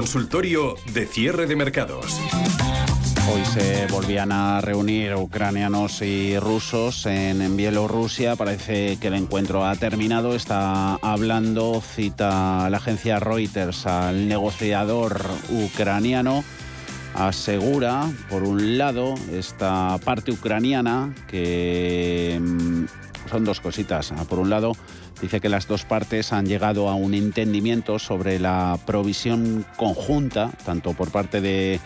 Consultorio 0.00 0.76
de 0.94 1.04
cierre 1.04 1.46
de 1.46 1.56
mercados. 1.56 2.18
Hoy 3.30 3.44
se 3.44 3.86
volvían 3.88 4.32
a 4.32 4.62
reunir 4.62 5.14
ucranianos 5.14 6.00
y 6.00 6.38
rusos 6.38 7.04
en, 7.04 7.54
Bielorrusia. 7.54 8.34
Parece 8.34 8.96
que 8.96 9.08
el 9.08 9.14
encuentro 9.14 9.66
ha 9.66 9.76
terminado. 9.76 10.34
Está 10.34 10.94
hablando, 11.02 11.82
cita 11.82 12.70
la 12.70 12.78
agencia 12.78 13.20
Reuters 13.20 13.84
al 13.84 14.26
negociador 14.26 15.20
ucraniano. 15.50 16.44
Asegura, 17.12 18.10
por 18.30 18.44
un 18.44 18.78
lado, 18.78 19.14
esta 19.30 19.98
parte 20.02 20.30
ucraniana 20.30 21.14
que 21.28 22.40
mm, 22.40 22.84
son 23.28 23.44
dos 23.44 23.60
cositas. 23.60 24.12
Por 24.28 24.38
un 24.38 24.50
lado, 24.50 24.72
Dice 25.20 25.40
que 25.40 25.50
las 25.50 25.68
dos 25.68 25.84
partes 25.84 26.32
han 26.32 26.46
llegado 26.46 26.88
a 26.88 26.94
un 26.94 27.12
entendimiento 27.12 27.98
sobre 27.98 28.38
la 28.38 28.78
provisión 28.86 29.66
conjunta, 29.76 30.50
tanto 30.64 30.94
por 30.94 31.10
parte 31.10 31.42
de 31.42 31.78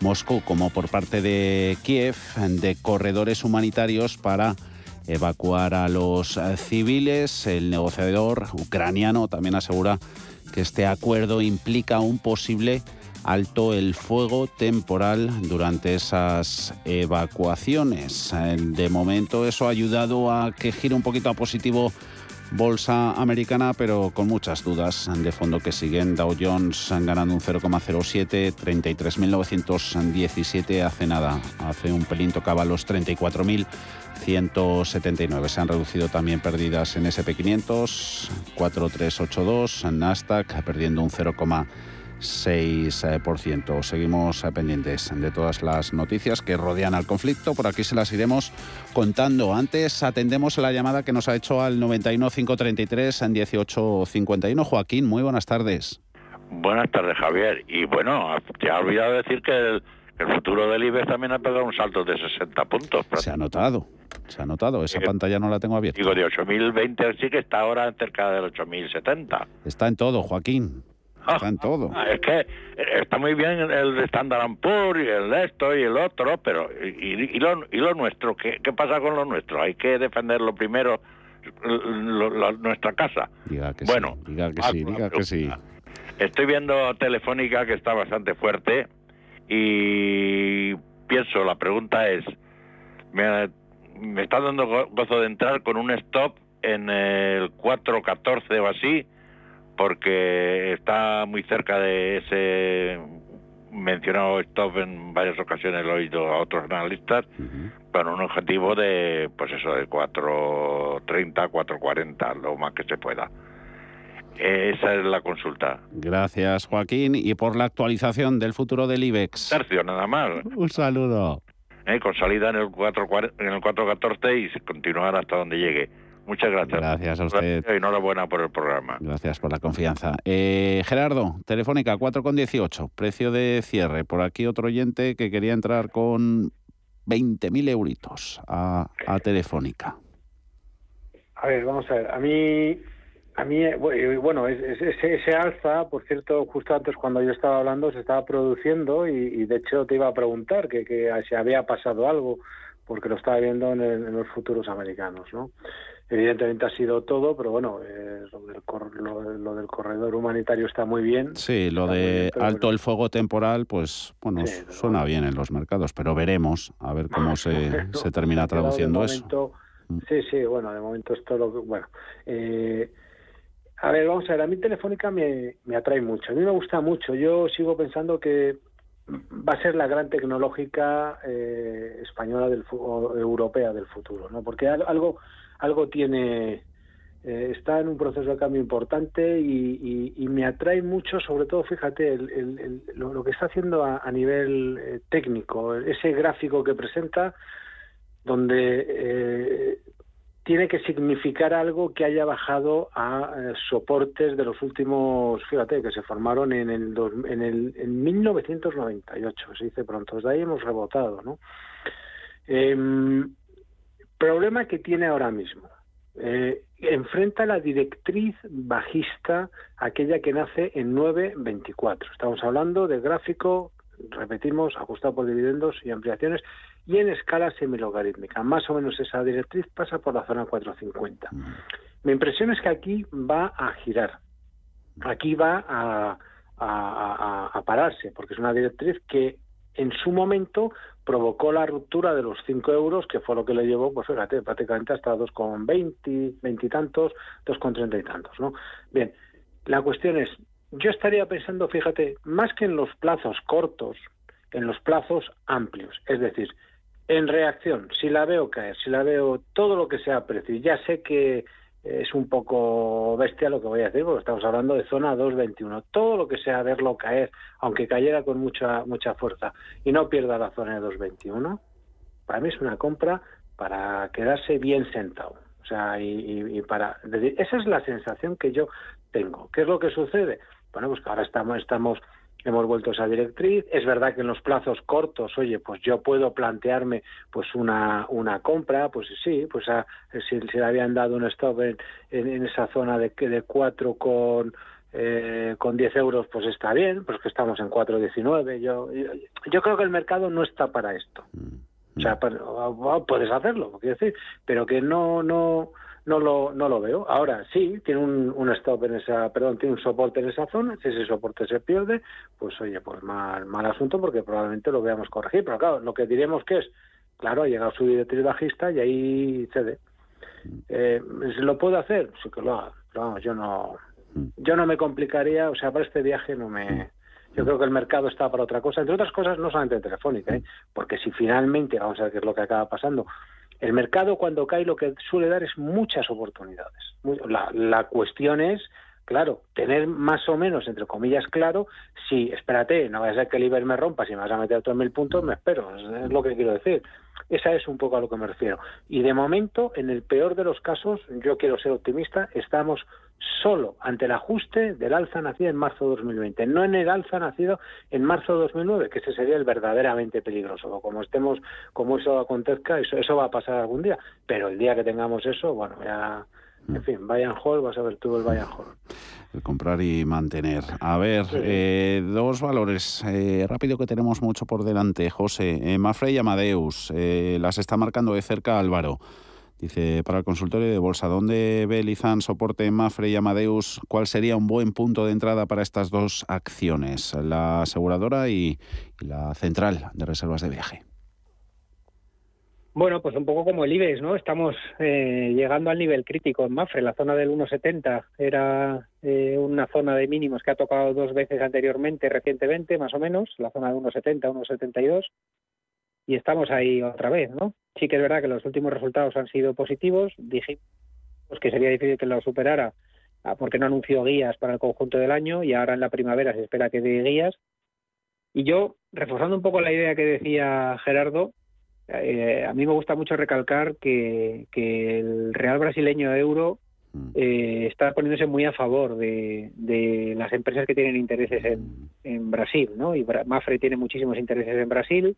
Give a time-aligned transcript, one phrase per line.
[0.00, 4.56] Moscú como por parte de Kiev, de corredores humanitarios para
[5.06, 7.46] evacuar a los civiles.
[7.46, 10.00] El negociador ucraniano también asegura
[10.52, 12.82] que este acuerdo implica un posible
[13.24, 18.34] alto el fuego temporal durante esas evacuaciones.
[18.56, 21.92] De momento eso ha ayudado a que gire un poquito a positivo
[22.52, 26.16] bolsa americana, pero con muchas dudas de fondo que siguen.
[26.16, 35.48] Dow Jones ganando un 0,07, 33.917 hace nada, hace un pelín tocaba los 34.179.
[35.48, 41.34] Se han reducido también pérdidas en SP500, 4382, Nasdaq perdiendo un 0,
[42.20, 43.82] 6%.
[43.82, 47.54] Seguimos pendientes de todas las noticias que rodean al conflicto.
[47.54, 48.52] Por aquí se las iremos
[48.92, 49.54] contando.
[49.54, 54.64] Antes atendemos la llamada que nos ha hecho al 91 533 en 1851.
[54.64, 56.00] Joaquín, muy buenas tardes.
[56.50, 57.64] Buenas tardes, Javier.
[57.68, 59.82] Y bueno, te ha olvidado decir que el,
[60.34, 63.06] futuro del IBEX también ha pegado un salto de 60 puntos.
[63.14, 63.86] Se ha notado,
[64.26, 64.84] se ha notado.
[64.84, 65.98] Esa pantalla no la tengo abierta.
[65.98, 69.46] Digo, de 8.020 sí que está ahora cerca del 8.070.
[69.64, 70.82] Está en todo, Joaquín.
[71.28, 71.90] Está en todo.
[71.94, 72.46] Ah, es que
[73.00, 76.86] está muy bien el de Standard Poor's y el esto y el otro, pero ¿y,
[77.36, 78.34] y, lo, y lo nuestro?
[78.36, 79.60] ¿Qué, ¿Qué pasa con lo nuestro?
[79.62, 81.00] Hay que defenderlo primero,
[81.62, 83.28] lo- lo- nuestra casa.
[83.46, 85.50] Diga que bueno, sí, diga que ah, sí, diga que sí.
[86.18, 88.86] Estoy viendo Telefónica que está bastante fuerte
[89.48, 90.74] y
[91.08, 92.24] pienso, la pregunta es,
[93.12, 93.48] me,
[94.00, 99.06] me está dando go- gozo de entrar con un stop en el 4.14 o así,
[99.80, 103.00] porque está muy cerca de ese
[103.72, 107.24] mencionado stop en varias ocasiones, lo he oído a otros analistas,
[107.90, 113.30] con un objetivo de, pues eso, de 4.30, 4.40, lo más que se pueda.
[114.36, 115.80] Esa es la consulta.
[115.92, 117.14] Gracias, Joaquín.
[117.14, 119.48] Y por la actualización del futuro del IBEX.
[119.48, 120.44] Tercio, nada más.
[120.44, 121.40] Un saludo.
[121.86, 121.98] ¿eh?
[122.00, 125.88] Con salida en el 4.40 en el 4.14 y continuar hasta donde llegue.
[126.30, 126.80] Muchas gracias.
[126.80, 127.64] Gracias a usted.
[127.68, 128.98] Y enhorabuena por el programa.
[129.00, 130.12] Gracias por la confianza.
[130.24, 134.04] Eh, Gerardo, Telefónica 4,18, precio de cierre.
[134.04, 136.52] Por aquí otro oyente que quería entrar con
[137.06, 139.96] 20.000 euritos a, a Telefónica.
[141.34, 142.10] A ver, vamos a ver.
[142.12, 142.78] A mí,
[143.34, 147.20] a mí, eh, bu- bueno, es- es- ese, ese alza, por cierto, justo antes cuando
[147.24, 150.84] yo estaba hablando se estaba produciendo y, y de hecho te iba a preguntar que,
[150.84, 152.38] que si había pasado algo,
[152.86, 155.50] porque lo estaba viendo en, el- en los futuros americanos, ¿no?
[156.10, 160.66] Evidentemente ha sido todo, pero bueno, eh, lo, del cor- lo- lo del corredor humanitario
[160.66, 161.36] está muy bien.
[161.36, 166.14] Sí, lo de alto el fuego temporal, pues bueno, suena bien en los mercados, pero
[166.16, 167.50] veremos a ver cómo se,
[167.92, 169.22] se termina traduciendo eso.
[169.22, 169.52] momento-
[170.08, 171.58] Sí, sí, bueno, de momento esto lo que...
[171.60, 171.86] Bueno,
[172.26, 172.92] eh,
[173.82, 176.50] a ver, vamos a ver, a mí Telefónica me, me atrae mucho, a mí me
[176.50, 178.58] gusta mucho, yo sigo pensando que
[179.08, 184.42] va a ser la gran tecnológica eh, española del o europea del futuro, ¿no?
[184.42, 185.18] Porque al- algo
[185.60, 186.64] algo tiene
[187.22, 192.16] eh, está en un proceso de cambio importante y, me atrae mucho, sobre todo, fíjate,
[192.94, 197.34] lo, que está haciendo a, nivel eh, técnico, ese gráfico que presenta,
[198.24, 199.78] donde eh,
[200.44, 205.90] tiene que significar algo que haya bajado a eh, soportes de los últimos, fíjate, que
[205.90, 210.62] se formaron en el, dos- en el en 1998, se dice pronto, desde ahí hemos
[210.62, 211.38] rebotado, ¿no?
[214.20, 215.68] Em, problema que tiene ahora mismo.
[216.16, 219.48] Eh, enfrenta la directriz bajista,
[219.78, 222.10] aquella que nace en 9.24.
[222.12, 223.72] Estamos hablando de gráfico,
[224.10, 226.42] repetimos, ajustado por dividendos y ampliaciones,
[226.86, 228.42] y en escala semilogarítmica.
[228.42, 231.30] Más o menos esa directriz pasa por la zona 450.
[232.02, 234.18] Mi impresión es que aquí va a girar,
[235.02, 236.18] aquí va a,
[236.58, 239.36] a- a- a pararse, porque es una directriz que
[239.74, 240.72] en su momento
[241.04, 244.42] provocó la ruptura de los 5 euros, que fue lo que le llevó, pues fíjate,
[244.42, 247.12] prácticamente hasta 2,20, 20 y tantos,
[247.46, 248.52] 2,30 y tantos, ¿no?
[248.90, 249.12] Bien,
[249.66, 250.28] la cuestión es,
[250.70, 253.96] yo estaría pensando, fíjate, más que en los plazos cortos,
[254.52, 256.48] en los plazos amplios, es decir,
[257.08, 260.78] en reacción, si la veo caer, si la veo todo lo que sea precio, ya
[260.84, 261.44] sé que
[261.82, 265.84] es un poco bestia lo que voy a decir, porque estamos hablando de zona 2.21.
[265.90, 269.52] Todo lo que sea verlo caer, aunque cayera con mucha mucha fuerza
[269.84, 271.58] y no pierda la zona de 2.21,
[272.26, 273.22] para mí es una compra
[273.56, 275.34] para quedarse bien sentado.
[275.62, 276.96] O sea, y, y- para...
[277.36, 278.68] Esa es la sensación que yo
[279.12, 279.48] tengo.
[279.52, 280.40] ¿Qué es lo que sucede?
[280.72, 281.98] Bueno, pues que ahora estamos, estamos
[282.44, 283.64] hemos vuelto a esa directriz.
[283.72, 288.40] Es verdad que en los plazos cortos, oye, pues yo puedo plantearme pues una, una
[288.40, 289.86] compra, pues sí, pues a-
[290.28, 291.76] si, si le habían dado un stop en,
[292.10, 294.52] en, en esa zona de, que- de 4 con,
[294.92, 298.60] eh, con 10 euros, pues está bien, pues que estamos en 4,19.
[298.60, 299.12] Yo, yo,
[299.52, 301.24] yo creo que el mercado no está para esto.
[301.96, 304.14] O sea, para- o puedes hacerlo, quiero decir,
[304.46, 305.70] pero que no, no,
[306.06, 307.06] no lo, no lo veo.
[307.08, 310.76] Ahora sí, tiene un, un stop en esa, perdón, tiene un soporte en esa zona.
[310.82, 312.02] Si ese soporte se pierde,
[312.38, 315.44] pues oye, pues mal, mal asunto porque probablemente lo veamos corregir.
[315.44, 316.70] Pero claro, lo que diremos que es,
[317.16, 319.78] claro, ha llegado su directriz bajista y ahí cede.
[320.68, 321.00] Eh,
[321.36, 322.10] ¿se ¿Lo puedo hacer?
[322.22, 322.72] Sí que lo haga.
[322.92, 323.76] Pero vamos, yo no,
[324.36, 326.90] yo no me complicaría, o sea, para este viaje no me,
[327.36, 329.82] yo creo que el mercado está para otra cosa, entre otras cosas, no solamente en
[329.82, 330.42] Telefónica, ¿eh?
[330.72, 333.06] porque si finalmente, vamos a ver qué es lo que acaba pasando,
[333.60, 336.96] el mercado cuando cae lo que suele dar es muchas oportunidades.
[337.26, 338.60] La, la cuestión es,
[339.10, 341.66] claro, tener más o menos, entre comillas, claro,
[342.08, 344.36] si, espérate, no vaya a ser que el IBER me rompa, si me vas a
[344.36, 346.80] meter otros mil puntos, me espero, es, lo que quiero decir.
[347.28, 348.60] Esa es un poco a lo que me refiero.
[348.88, 352.86] Y de momento, en el peor de los casos, yo quiero ser optimista, estamos
[353.42, 357.18] solo ante el ajuste del alza nacido en marzo de 2020, no en el alza
[357.18, 357.58] nacido
[357.90, 360.80] en marzo de 2009, que ese sería el verdaderamente peligroso.
[360.80, 361.40] Como estemos,
[361.72, 363.98] como eso acontezca, eso, eso va a pasar algún día.
[364.24, 366.24] Pero el día que tengamos eso, bueno, ya
[366.68, 368.66] En fin, Bayern Hall, vas a ver tú el Bayern Hall.
[369.32, 370.64] El comprar y mantener.
[370.80, 373.04] A ver, eh, dos valores.
[373.06, 375.72] Eh, rápido que tenemos mucho por delante, José.
[375.72, 376.92] Eh, Mafre y Amadeus.
[376.96, 378.98] Eh, las está marcando de cerca Álvaro.
[379.60, 383.80] Dice, para el consultorio de bolsa, ¿dónde ve Lizán soporte Mafre y Amadeus?
[383.86, 387.14] ¿Cuál sería un buen punto de entrada para estas dos acciones?
[387.14, 388.58] La aseguradora y
[389.00, 390.89] la central de reservas de viaje.
[392.80, 394.16] Bueno, pues un poco como el IBEX, ¿no?
[394.16, 396.80] Estamos eh, llegando al nivel crítico en Mafre.
[396.80, 401.42] La zona del 1,70 era eh, una zona de mínimos que ha tocado dos veces
[401.42, 405.02] anteriormente, recientemente, más o menos, la zona de 1,70, 1,72.
[406.06, 407.52] Y estamos ahí otra vez, ¿no?
[407.78, 410.14] Sí que es verdad que los últimos resultados han sido positivos.
[410.16, 410.64] Dijimos
[411.38, 412.72] que sería difícil que lo superara
[413.24, 416.32] ah, porque no anunció guías para el conjunto del año y ahora en la primavera
[416.32, 417.34] se espera que dé guías.
[418.32, 421.34] Y yo, reforzando un poco la idea que decía Gerardo,
[421.92, 426.58] eh, a mí me gusta mucho recalcar que, que el real brasileño euro
[427.14, 432.30] eh, está poniéndose muy a favor de, de las empresas que tienen intereses en, en
[432.30, 432.96] Brasil, ¿no?
[432.96, 435.16] Y Bra- Mafre tiene muchísimos intereses en Brasil.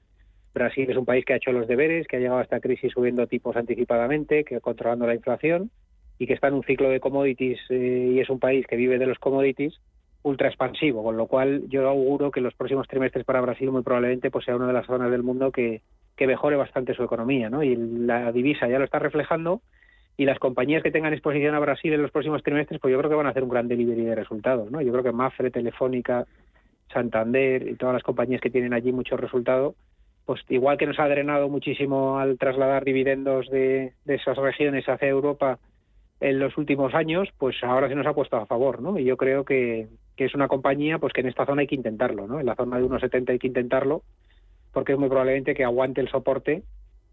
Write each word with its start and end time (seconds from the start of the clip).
Brasil 0.55 0.91
es 0.91 0.97
un 0.99 1.07
país 1.07 1.25
que 1.25 1.33
ha 1.33 1.37
hecho 1.37 1.51
los 1.53 1.66
deberes, 1.66 2.07
que 2.07 2.16
ha 2.16 2.20
llegado 2.20 2.41
a 2.41 2.43
esta 2.43 2.61
crisis 2.61 2.93
subiendo 2.93 3.27
tipos 3.27 3.57
anticipadamente, 3.57 4.45
que 4.45 4.61
controlando 4.61 5.07
la 5.07 5.14
inflación 5.14 5.70
y 6.18 6.27
que 6.27 6.35
está 6.35 6.49
en 6.49 6.55
un 6.55 6.62
ciclo 6.64 6.91
de 6.91 7.01
commodities 7.01 7.59
eh, 7.70 8.11
y 8.14 8.20
es 8.20 8.29
un 8.29 8.39
país 8.39 8.66
que 8.66 8.77
vive 8.77 8.99
de 8.99 9.07
los 9.07 9.18
commodities 9.18 9.81
ultra 10.25 10.49
expansivo, 10.49 11.03
con 11.03 11.16
lo 11.16 11.27
cual 11.27 11.64
yo 11.68 11.89
auguro 11.89 12.31
que 12.31 12.41
los 12.43 12.55
próximos 12.55 12.87
trimestres 12.87 13.25
para 13.25 13.41
Brasil 13.41 13.70
muy 13.73 13.83
probablemente 13.83 14.31
pues 14.31 14.45
sea 14.45 14.55
una 14.55 14.66
de 14.68 14.73
las 14.75 14.87
zonas 14.87 15.11
del 15.11 15.23
mundo 15.23 15.51
que, 15.51 15.81
que 16.17 16.27
mejore 16.27 16.57
bastante 16.57 16.95
su 16.95 17.03
economía, 17.03 17.49
¿no? 17.51 17.63
Y 17.63 17.77
la 17.77 18.33
divisa 18.33 18.69
ya 18.69 18.79
lo 18.79 18.85
está 18.85 18.99
reflejando 18.99 19.63
y 20.17 20.25
las 20.25 20.39
compañías 20.39 20.83
que 20.83 20.91
tengan 20.91 21.13
exposición 21.13 21.55
a 21.55 21.61
Brasil 21.61 21.93
en 21.93 22.03
los 22.03 22.11
próximos 22.11 22.43
trimestres, 22.43 22.81
pues 22.81 22.93
yo 22.93 22.99
creo 22.99 23.11
que 23.11 23.17
van 23.17 23.27
a 23.27 23.31
hacer 23.31 23.43
un 23.43 23.49
gran 23.49 23.69
delivery 23.69 24.05
de 24.05 24.15
resultados, 24.15 24.71
¿no? 24.71 24.81
Yo 24.83 24.93
creo 24.93 25.03
que 25.03 25.13
Mafre, 25.13 25.51
Telefónica, 25.51 26.27
Santander 26.93 27.67
y 27.67 27.77
todas 27.77 27.95
las 27.95 28.03
compañías 28.03 28.41
que 28.41 28.51
tienen 28.51 28.75
allí 28.75 28.93
mucho 28.93 29.17
resultado, 29.17 29.75
pues 30.27 30.43
igual 30.51 30.77
que 30.77 30.87
nos 30.87 30.99
ha 30.99 31.09
drenado 31.09 31.49
muchísimo 31.49 32.19
al 32.19 32.39
trasladar 32.39 32.85
dividendos 32.85 33.49
de, 33.51 33.95
esas 34.07 34.37
regiones 34.37 34.89
hacia 34.89 35.09
Europa 35.09 35.59
en 36.21 36.39
los 36.39 36.57
últimos 36.59 36.95
años, 36.95 37.29
pues 37.39 37.57
ahora 37.65 37.89
se 37.89 37.95
nos 37.95 38.07
ha 38.07 38.13
puesto 38.13 38.37
a 38.37 38.47
favor, 38.47 38.81
¿no? 38.81 38.99
Y 38.99 39.05
yo 39.05 39.17
creo 39.17 39.45
que, 39.45 39.89
que 40.15 40.27
es 40.27 40.35
una 40.35 40.47
compañía 40.47 40.99
pues 40.99 41.13
que 41.13 41.23
en 41.23 41.29
esta 41.29 41.47
zona 41.47 41.63
hay 41.63 41.67
que 41.67 41.75
intentarlo, 41.75 42.29
¿no? 42.29 42.39
En 42.39 42.47
la 42.47 42.55
zona 42.55 42.77
de 42.77 42.85
1,70 42.85 43.31
hay 43.31 43.39
que 43.39 43.49
intentarlo 43.49 44.03
porque 44.73 44.93
es 44.93 44.99
muy 44.99 45.09
probablemente 45.09 45.55
que 45.55 45.64
aguante 45.64 46.01
el 46.01 46.09
soporte 46.09 46.62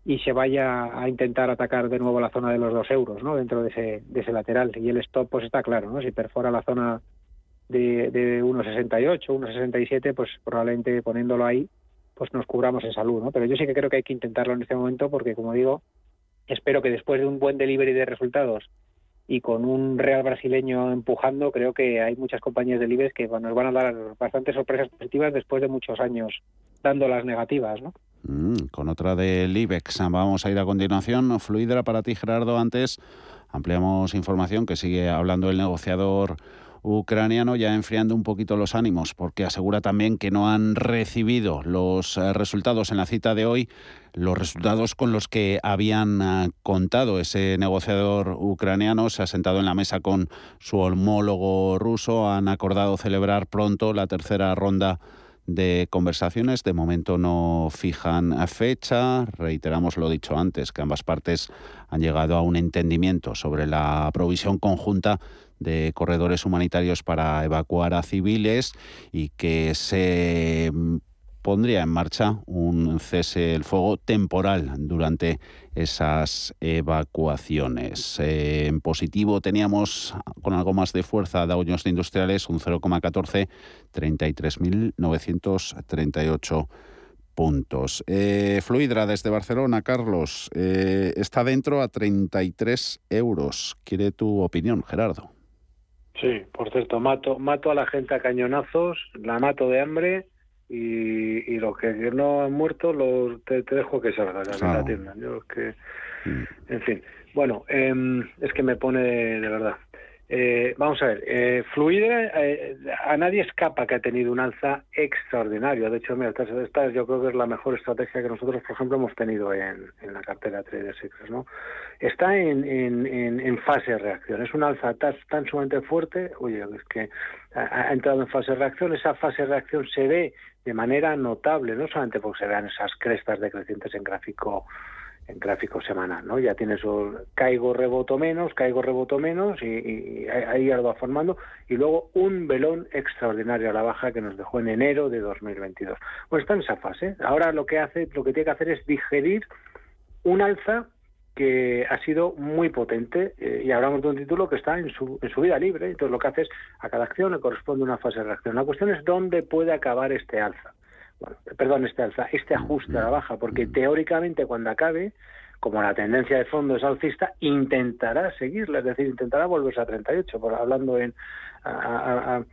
y 0.05 0.20
se 0.20 0.32
vaya 0.32 0.97
a 0.99 1.07
intentar 1.10 1.49
atacar 1.49 1.89
de 1.89 1.99
nuevo 1.99 2.20
la 2.20 2.30
zona 2.30 2.51
de 2.51 2.57
los 2.57 2.74
dos 2.74 2.89
euros, 2.89 3.22
¿no? 3.22 3.36
Dentro 3.36 3.62
de 3.62 3.70
ese, 3.70 4.03
de 4.05 4.22
ese 4.22 4.32
lateral. 4.32 4.72
Y 4.76 4.89
el 4.89 4.97
stop 4.97 5.30
pues 5.30 5.45
está 5.45 5.62
claro, 5.62 5.91
¿no? 5.91 6.01
Si 6.01 6.12
perfora 6.12 6.51
la 6.51 6.64
zona 6.64 7.01
de, 7.68 8.10
de 8.10 8.43
1,68, 8.43 9.28
1,67, 9.28 10.14
pues 10.16 10.30
probablemente 10.43 11.01
poniéndolo 11.03 11.45
ahí, 11.45 11.70
pues 12.16 12.34
nos 12.34 12.45
cubramos 12.45 12.84
en 12.84 12.93
salud, 12.93 13.24
¿no? 13.24 13.32
Pero 13.32 13.45
yo 13.45 13.55
sí 13.55 13.66
que 13.68 13.74
creo 13.74 13.89
que 13.89 13.97
hay 13.97 14.03
que 14.03 14.14
intentarlo 14.14 14.53
en 14.53 14.62
este 14.62 14.76
momento 14.76 15.10
porque, 15.10 15.36
como 15.36 15.53
digo, 15.53 15.82
espero 16.47 16.82
que 16.82 16.89
después 16.89 17.22
de 17.22 17.28
un 17.28 17.39
buen 17.39 17.57
delivery 17.57 17.93
de 17.93 18.05
resultados 18.05 18.70
y 19.30 19.41
con 19.41 19.63
un 19.63 19.99
real 19.99 20.23
brasileño 20.23 20.91
empujando, 20.91 21.51
creo 21.51 21.71
que 21.71 22.01
hay 22.01 22.15
muchas 22.15 22.41
compañías 22.41 22.80
del 22.80 22.91
IBEX 22.91 23.13
que 23.13 23.27
nos 23.27 23.53
van 23.53 23.67
a 23.67 23.71
dar 23.71 23.95
bastantes 24.19 24.55
sorpresas 24.55 24.89
positivas 24.89 25.32
después 25.32 25.61
de 25.61 25.67
muchos 25.67 25.99
años 25.99 26.41
dando 26.82 27.07
las 27.07 27.23
negativas, 27.23 27.80
¿no? 27.80 27.93
Mm, 28.23 28.69
con 28.71 28.89
otra 28.89 29.15
del 29.15 29.55
IBEX. 29.55 29.99
Vamos 30.09 30.47
a 30.47 30.49
ir 30.49 30.57
a 30.57 30.65
continuación. 30.65 31.39
Fluidra 31.39 31.84
para 31.84 32.01
ti, 32.01 32.15
Gerardo. 32.15 32.57
Antes 32.57 32.97
ampliamos 33.49 34.15
información 34.15 34.65
que 34.65 34.75
sigue 34.75 35.09
hablando 35.09 35.51
el 35.51 35.59
negociador 35.59 36.38
ucraniano 36.82 37.55
ya 37.55 37.75
enfriando 37.75 38.15
un 38.15 38.23
poquito 38.23 38.55
los 38.55 38.73
ánimos 38.73 39.13
porque 39.13 39.43
asegura 39.43 39.82
también 39.82 40.17
que 40.17 40.32
no 40.32 40.49
han 40.49 40.75
recibido 40.75 41.61
los 41.63 42.17
eh, 42.17 42.34
resultados 42.34 42.91
en 42.91 42.97
la 42.97 43.05
cita 43.05 43.36
de 43.36 43.45
hoy, 43.45 43.69
los 44.20 44.38
resultados 44.38 44.95
con 44.95 45.11
los 45.11 45.28
que 45.28 45.59
habían 45.63 46.22
eh, 46.22 46.49
contado. 46.61 47.20
Ese 47.20 47.57
negociador 47.57 48.36
ucraniano 48.38 49.09
se 49.09 49.24
ha 49.24 49.28
sentado 49.28 49.59
en 49.59 49.65
la 49.65 49.74
mesa 49.74 50.01
con 50.01 50.30
su 50.59 50.78
homólogo 50.80 51.80
ruso, 51.80 52.30
han 52.30 52.47
acordado 52.47 52.97
celebrar 52.97 53.47
pronto 53.47 53.93
la 53.93 54.07
tercera 54.07 54.53
ronda 54.55 54.99
de 55.47 55.88
conversaciones. 55.89 56.63
De 56.63 56.74
momento 56.74 57.17
no 57.17 57.70
fijan 57.72 58.36
fecha. 58.47 59.26
Reiteramos 59.26 59.97
lo 59.97 60.09
dicho 60.09 60.38
antes, 60.38 60.72
que 60.72 60.82
ambas 60.82 61.03
partes 61.03 61.49
han 61.88 62.01
llegado 62.01 62.36
a 62.36 62.41
un 62.41 62.55
entendimiento 62.55 63.36
sobre 63.36 63.65
la 63.67 64.09
provisión 64.13 64.59
conjunta 64.59 65.20
de 65.59 65.91
corredores 65.93 66.45
humanitarios 66.45 67.03
para 67.03 67.43
evacuar 67.43 67.93
a 67.93 68.03
civiles 68.03 68.74
y 69.11 69.30
que 69.30 69.76
se 69.76 70.72
pondría 71.42 71.82
en 71.84 71.90
marcha 71.90 72.40
un 72.46 73.00
cese 73.00 73.56
el 73.56 73.64
fuego 73.64 73.96
temporal 73.98 74.74
durante 74.78 75.40
esas 75.76 76.54
evacuaciones. 76.60 78.20
Eh, 78.20 78.68
en 78.68 78.82
positivo 78.82 79.40
teníamos 79.42 80.16
con 80.42 80.54
algo 80.54 80.74
más 80.74 80.92
de 80.94 81.04
fuerza 81.04 81.46
Dow 81.46 81.64
Jones 81.66 81.86
Industriales 81.86 82.50
un 82.50 82.60
0,14, 82.60 83.48
33.938 83.94 86.68
puntos. 87.36 88.04
Eh, 88.06 88.60
Fluidra 88.62 89.06
desde 89.06 89.30
Barcelona, 89.30 89.82
Carlos, 89.82 90.50
eh, 90.54 91.14
está 91.16 91.46
dentro 91.46 91.82
a 91.82 91.88
33 91.88 93.00
euros. 93.10 93.78
¿Quiere 93.86 94.12
tu 94.12 94.42
opinión, 94.42 94.84
Gerardo? 94.84 95.32
Sí, 96.20 96.42
por 96.52 96.70
cierto, 96.70 97.00
mato, 97.00 97.40
mato 97.40 97.72
a 97.72 97.76
la 97.76 97.86
gente 97.86 98.14
a 98.14 98.20
cañonazos, 98.20 98.98
la 99.14 99.40
mato 99.40 99.70
de 99.70 99.80
hambre 99.80 100.28
y, 100.70 101.53
y 101.53 101.59
los 101.59 101.78
que 101.78 101.91
no 101.93 102.43
han 102.43 102.51
muerto 102.53 102.93
los 102.93 103.43
te, 103.43 103.63
te 103.63 103.76
dejo 103.76 103.99
que 103.99 104.13
salgan, 104.13 104.43
que 104.43 104.51
Claro. 104.57 104.74
la 104.76 104.80
atiendan. 104.82 105.20
Yo 105.20 105.38
es 105.38 105.43
que, 105.45 105.74
en 106.74 106.82
fin, 106.82 107.01
bueno, 107.34 107.65
em, 107.67 108.28
es 108.41 108.53
que 108.53 108.63
me 108.63 108.76
pone 108.76 109.01
de, 109.01 109.39
de 109.41 109.49
verdad. 109.49 109.76
Eh, 110.32 110.76
vamos 110.78 111.01
a 111.01 111.07
ver, 111.07 111.24
eh, 111.26 111.63
Fluidra, 111.74 112.32
eh, 112.36 112.78
a 113.03 113.17
nadie 113.17 113.41
escapa 113.41 113.88
que 113.88 113.95
ha 113.95 113.99
tenido 113.99 114.32
un 114.32 114.39
alza 114.39 114.84
extraordinaria. 114.93 115.89
De 115.89 115.97
hecho, 115.97 116.15
mira, 116.15 116.30
esta, 116.30 116.43
esta 116.43 116.88
yo 116.91 117.07
creo 117.07 117.20
que 117.24 117.30
es 117.30 117.34
la 117.34 117.47
mejor 117.47 117.74
estrategia 117.76 118.22
que 118.22 118.28
nosotros, 118.30 118.61
por 118.61 118.72
ejemplo, 118.76 118.97
hemos 118.97 119.15
tenido 119.15 119.51
en, 119.55 119.88
en 120.03 120.13
la 120.13 120.22
cartera 120.22 120.61
Trader 120.61 120.93
Secrets, 120.93 121.32
¿no? 121.32 121.47
Está 121.99 122.38
en, 122.38 122.63
en, 122.63 123.07
en, 123.07 123.39
en 123.39 123.57
fase 123.57 123.93
de 123.93 123.97
reacción. 123.97 124.43
Es 124.43 124.53
un 124.53 124.61
alza 124.61 124.93
tan, 124.93 125.15
tan 125.32 125.45
sumamente 125.47 125.82
fuerte, 125.82 126.30
oye, 126.39 126.61
es 126.61 126.84
que 126.84 127.09
ha, 127.55 127.89
ha 127.89 127.91
entrado 127.93 128.22
en 128.22 128.28
fase 128.28 128.51
de 128.51 128.59
reacción. 128.59 128.93
Esa 128.93 129.15
fase 129.15 129.41
de 129.41 129.47
reacción 129.47 129.88
se 129.88 130.07
ve 130.07 130.34
de 130.66 130.74
manera 130.74 131.16
notable, 131.16 131.76
no 131.76 131.88
solamente 131.88 132.20
porque 132.20 132.39
se 132.39 132.47
vean 132.47 132.68
esas 132.68 132.91
crestas 132.99 133.39
decrecientes 133.39 133.93
en 133.95 134.03
gráfico 134.03 134.66
en 135.30 135.39
gráfico 135.39 135.80
semanal, 135.82 136.26
¿no? 136.26 136.39
Ya 136.39 136.55
tienes 136.55 136.84
un 136.84 137.20
caigo, 137.36 137.74
reboto 137.74 138.18
menos, 138.18 138.53
caigo, 138.55 138.82
reboto 138.82 139.20
menos 139.20 139.62
y, 139.62 139.68
y 139.68 140.28
ahí 140.28 140.66
ya 140.66 140.78
lo 140.78 140.84
va 140.84 140.95
formando 140.95 141.38
y 141.68 141.76
luego 141.76 142.10
un 142.16 142.47
velón 142.47 142.88
extraordinario 142.91 143.70
a 143.70 143.74
la 143.74 143.84
baja 143.84 144.12
que 144.12 144.22
nos 144.22 144.38
dejó 144.38 144.60
en 144.60 144.70
enero 144.70 145.07
de 145.10 145.20
2022. 145.20 145.99
Bueno, 146.32 146.41
está 146.41 146.55
en 146.55 146.62
esa 146.62 146.78
fase. 146.78 147.16
Ahora 147.24 147.51
lo 147.51 147.68
que 147.68 147.78
hace, 147.78 148.10
lo 148.14 148.24
que 148.24 148.34
tiene 148.34 148.45
que 148.45 148.51
hacer 148.51 148.70
es 148.70 148.86
digerir 148.88 149.45
un 150.24 150.41
alza 150.41 150.88
que 151.36 151.86
ha 151.89 151.97
sido 151.99 152.34
muy 152.34 152.69
potente 152.69 153.34
eh, 153.38 153.61
y 153.63 153.71
hablamos 153.71 154.01
de 154.01 154.09
un 154.09 154.17
título 154.17 154.49
que 154.49 154.57
está 154.57 154.77
en 154.77 154.89
su, 154.89 155.19
en 155.21 155.30
su 155.30 155.41
vida 155.41 155.57
libre. 155.57 155.88
Entonces 155.88 156.11
lo 156.11 156.19
que 156.19 156.27
hace 156.27 156.41
es 156.41 156.49
a 156.80 156.89
cada 156.89 157.05
acción 157.05 157.32
le 157.32 157.39
corresponde 157.39 157.84
una 157.84 157.97
fase 157.97 158.19
de 158.19 158.25
reacción. 158.25 158.55
La 158.55 158.63
cuestión 158.63 158.89
es 158.89 159.03
dónde 159.05 159.43
puede 159.43 159.71
acabar 159.71 160.11
este 160.11 160.41
alza. 160.41 160.73
Bueno, 161.19 161.38
perdón, 161.57 161.86
este 161.86 162.03
alza, 162.03 162.27
este 162.32 162.55
ajuste 162.55 162.97
a 162.97 163.03
la 163.03 163.09
baja, 163.09 163.38
porque 163.38 163.67
teóricamente 163.67 164.45
cuando 164.45 164.69
acabe, 164.69 165.11
como 165.59 165.82
la 165.82 165.93
tendencia 165.93 166.38
de 166.38 166.45
fondo 166.45 166.77
es 166.77 166.84
alcista, 166.84 167.34
intentará 167.41 168.34
seguirla, 168.38 168.80
es 168.80 168.86
decir, 168.86 169.07
intentará 169.07 169.45
volverse 169.45 169.82
a 169.82 169.86
38, 169.86 170.39
por, 170.39 170.53
hablando 170.53 170.97
en, 170.97 171.13
a, 171.63 171.71
a, 171.71 172.38
a, 172.38 172.43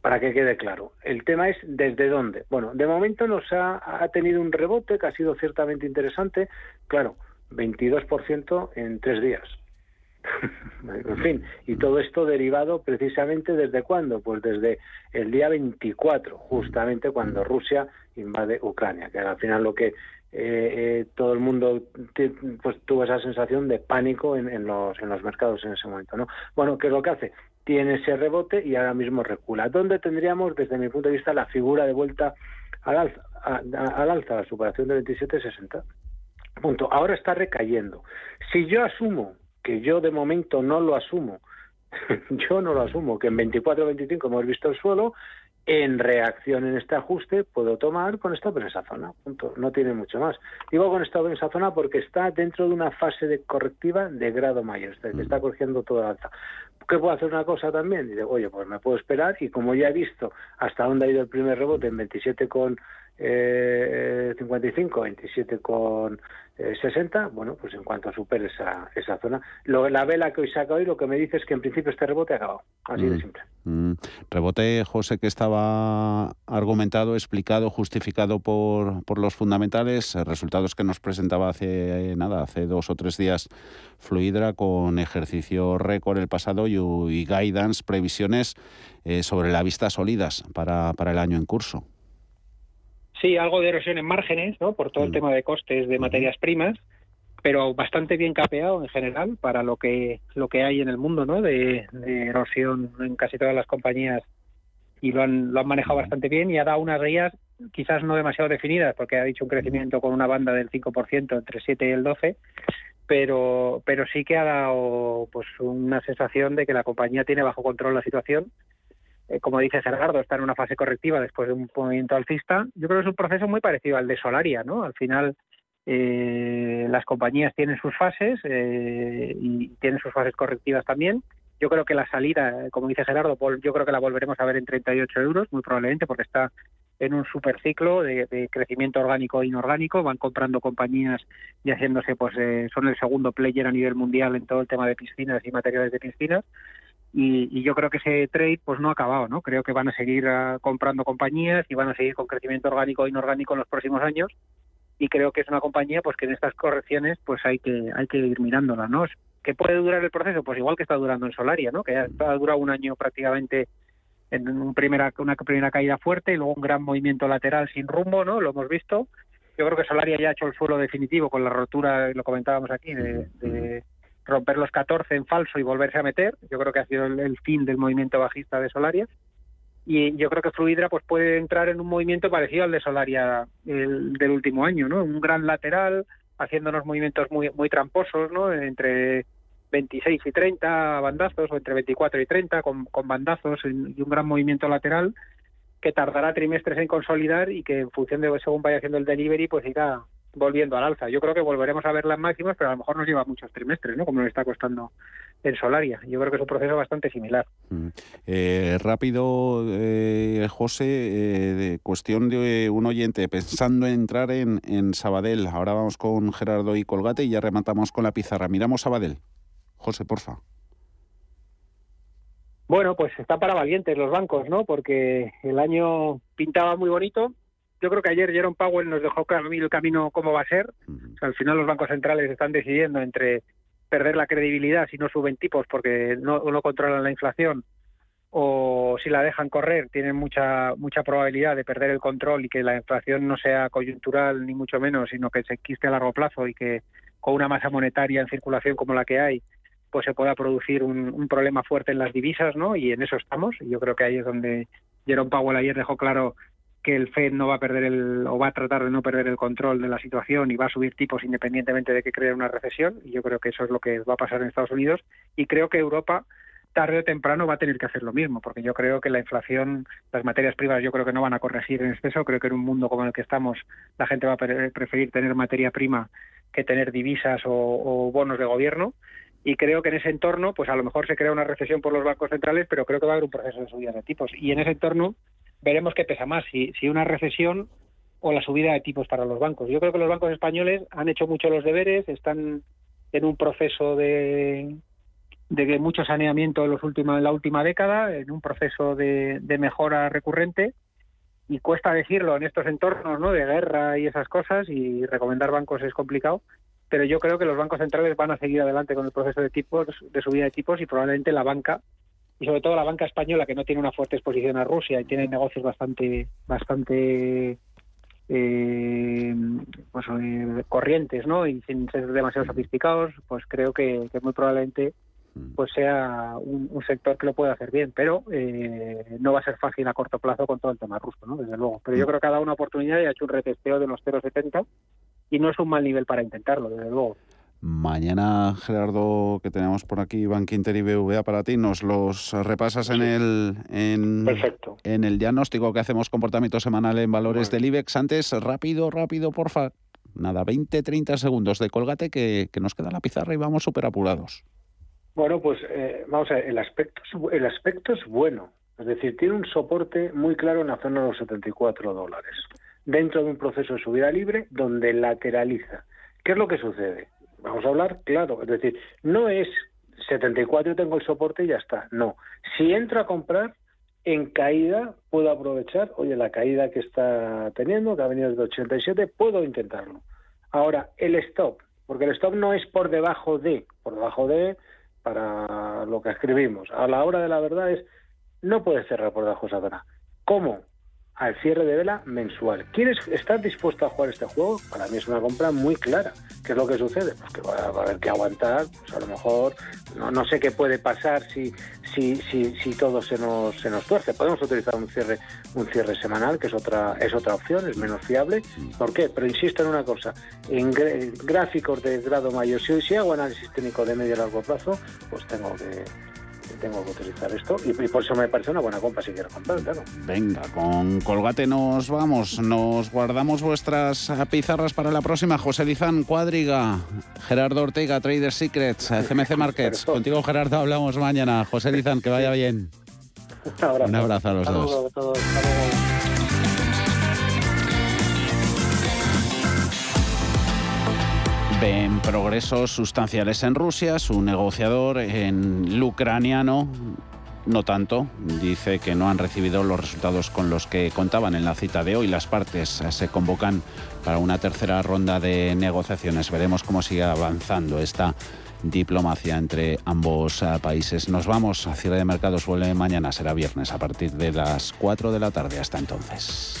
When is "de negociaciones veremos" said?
455.20-456.64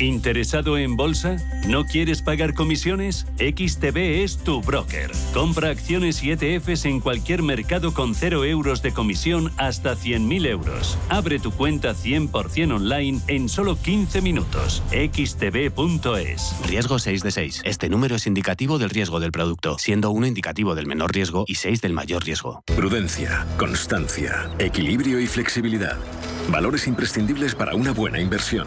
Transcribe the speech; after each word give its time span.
¿Interesado 0.00 0.76
en 0.76 0.96
bolsa? 0.96 1.36
¿No 1.68 1.84
quieres 1.84 2.20
pagar 2.20 2.54
comisiones? 2.54 3.26
XTB 3.38 4.24
es 4.24 4.38
tu 4.38 4.60
broker. 4.60 5.12
Compra 5.32 5.70
acciones 5.70 6.22
y 6.24 6.32
ETFs 6.32 6.84
en 6.84 6.98
cualquier 6.98 7.42
mercado 7.42 7.94
con 7.94 8.16
0 8.16 8.44
euros 8.44 8.82
de 8.82 8.92
comisión 8.92 9.52
hasta 9.56 9.94
100.000 9.94 10.46
euros. 10.48 10.98
Abre 11.08 11.38
tu 11.38 11.52
cuenta 11.52 11.94
100% 11.94 12.74
online 12.74 13.20
en 13.28 13.48
solo 13.48 13.80
15 13.80 14.20
minutos. 14.20 14.82
xtb.es. 14.90 16.56
Riesgo 16.66 16.98
6 16.98 17.22
de 17.22 17.30
6. 17.30 17.62
Este 17.64 17.88
número 17.88 18.16
es 18.16 18.26
indicativo 18.26 18.78
del 18.78 18.90
riesgo 18.90 19.20
del 19.20 19.30
producto, 19.30 19.78
siendo 19.78 20.10
1 20.10 20.26
indicativo 20.26 20.74
del 20.74 20.86
menor 20.86 21.14
riesgo 21.14 21.44
y 21.46 21.54
6 21.54 21.80
del 21.80 21.92
mayor 21.92 22.24
riesgo. 22.24 22.64
Prudencia, 22.66 23.46
constancia, 23.58 24.50
equilibrio 24.58 25.20
y 25.20 25.28
flexibilidad. 25.28 25.96
Valores 26.50 26.88
imprescindibles 26.88 27.54
para 27.54 27.76
una 27.76 27.92
buena 27.92 28.20
inversión. 28.20 28.66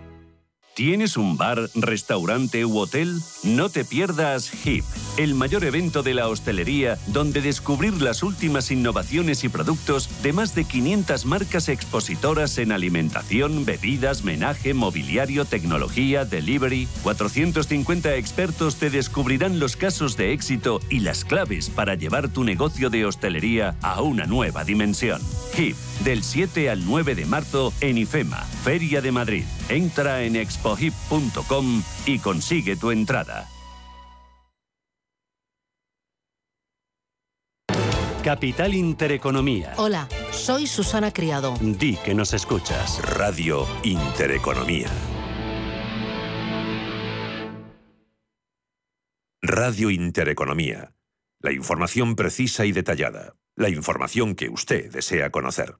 ¿Tienes 0.73 1.17
un 1.17 1.35
bar, 1.35 1.69
restaurante 1.75 2.63
u 2.63 2.77
hotel? 2.77 3.19
No 3.43 3.67
te 3.67 3.83
pierdas 3.83 4.49
HIP, 4.65 4.85
el 5.17 5.35
mayor 5.35 5.65
evento 5.65 6.01
de 6.01 6.13
la 6.13 6.29
hostelería 6.29 6.97
donde 7.07 7.41
descubrir 7.41 8.01
las 8.01 8.23
últimas 8.23 8.71
innovaciones 8.71 9.43
y 9.43 9.49
productos 9.49 10.09
de 10.23 10.31
más 10.31 10.55
de 10.55 10.63
500 10.63 11.25
marcas 11.25 11.67
expositoras 11.67 12.57
en 12.57 12.71
alimentación, 12.71 13.65
bebidas, 13.65 14.23
menaje, 14.23 14.73
mobiliario, 14.73 15.43
tecnología, 15.43 16.23
delivery. 16.23 16.87
450 17.03 18.15
expertos 18.15 18.77
te 18.77 18.89
descubrirán 18.89 19.59
los 19.59 19.75
casos 19.75 20.15
de 20.15 20.31
éxito 20.31 20.79
y 20.89 21.01
las 21.01 21.25
claves 21.25 21.69
para 21.69 21.95
llevar 21.95 22.29
tu 22.29 22.45
negocio 22.45 22.89
de 22.89 23.05
hostelería 23.05 23.75
a 23.81 24.01
una 24.01 24.25
nueva 24.25 24.63
dimensión. 24.63 25.21
HIP, 25.57 25.75
del 26.05 26.23
7 26.23 26.69
al 26.69 26.85
9 26.85 27.13
de 27.15 27.25
marzo 27.25 27.73
en 27.81 27.97
IFEMA, 27.97 28.41
Feria 28.63 29.01
de 29.01 29.11
Madrid. 29.11 29.43
Entra 29.67 30.23
en 30.23 30.35
expohip.com 30.71 31.83
y 32.05 32.19
consigue 32.19 32.75
tu 32.75 32.91
entrada. 32.91 33.47
Capital 38.23 38.75
Intereconomía. 38.75 39.73
Hola, 39.77 40.07
soy 40.31 40.67
Susana 40.67 41.11
Criado. 41.11 41.55
Di 41.59 41.97
que 41.97 42.13
nos 42.13 42.33
escuchas. 42.33 43.01
Radio 43.03 43.65
Intereconomía. 43.83 44.89
Radio 49.41 49.89
Intereconomía. 49.89 50.93
La 51.39 51.51
información 51.51 52.15
precisa 52.15 52.65
y 52.65 52.71
detallada. 52.71 53.33
La 53.55 53.69
información 53.69 54.35
que 54.35 54.49
usted 54.49 54.91
desea 54.91 55.31
conocer. 55.31 55.77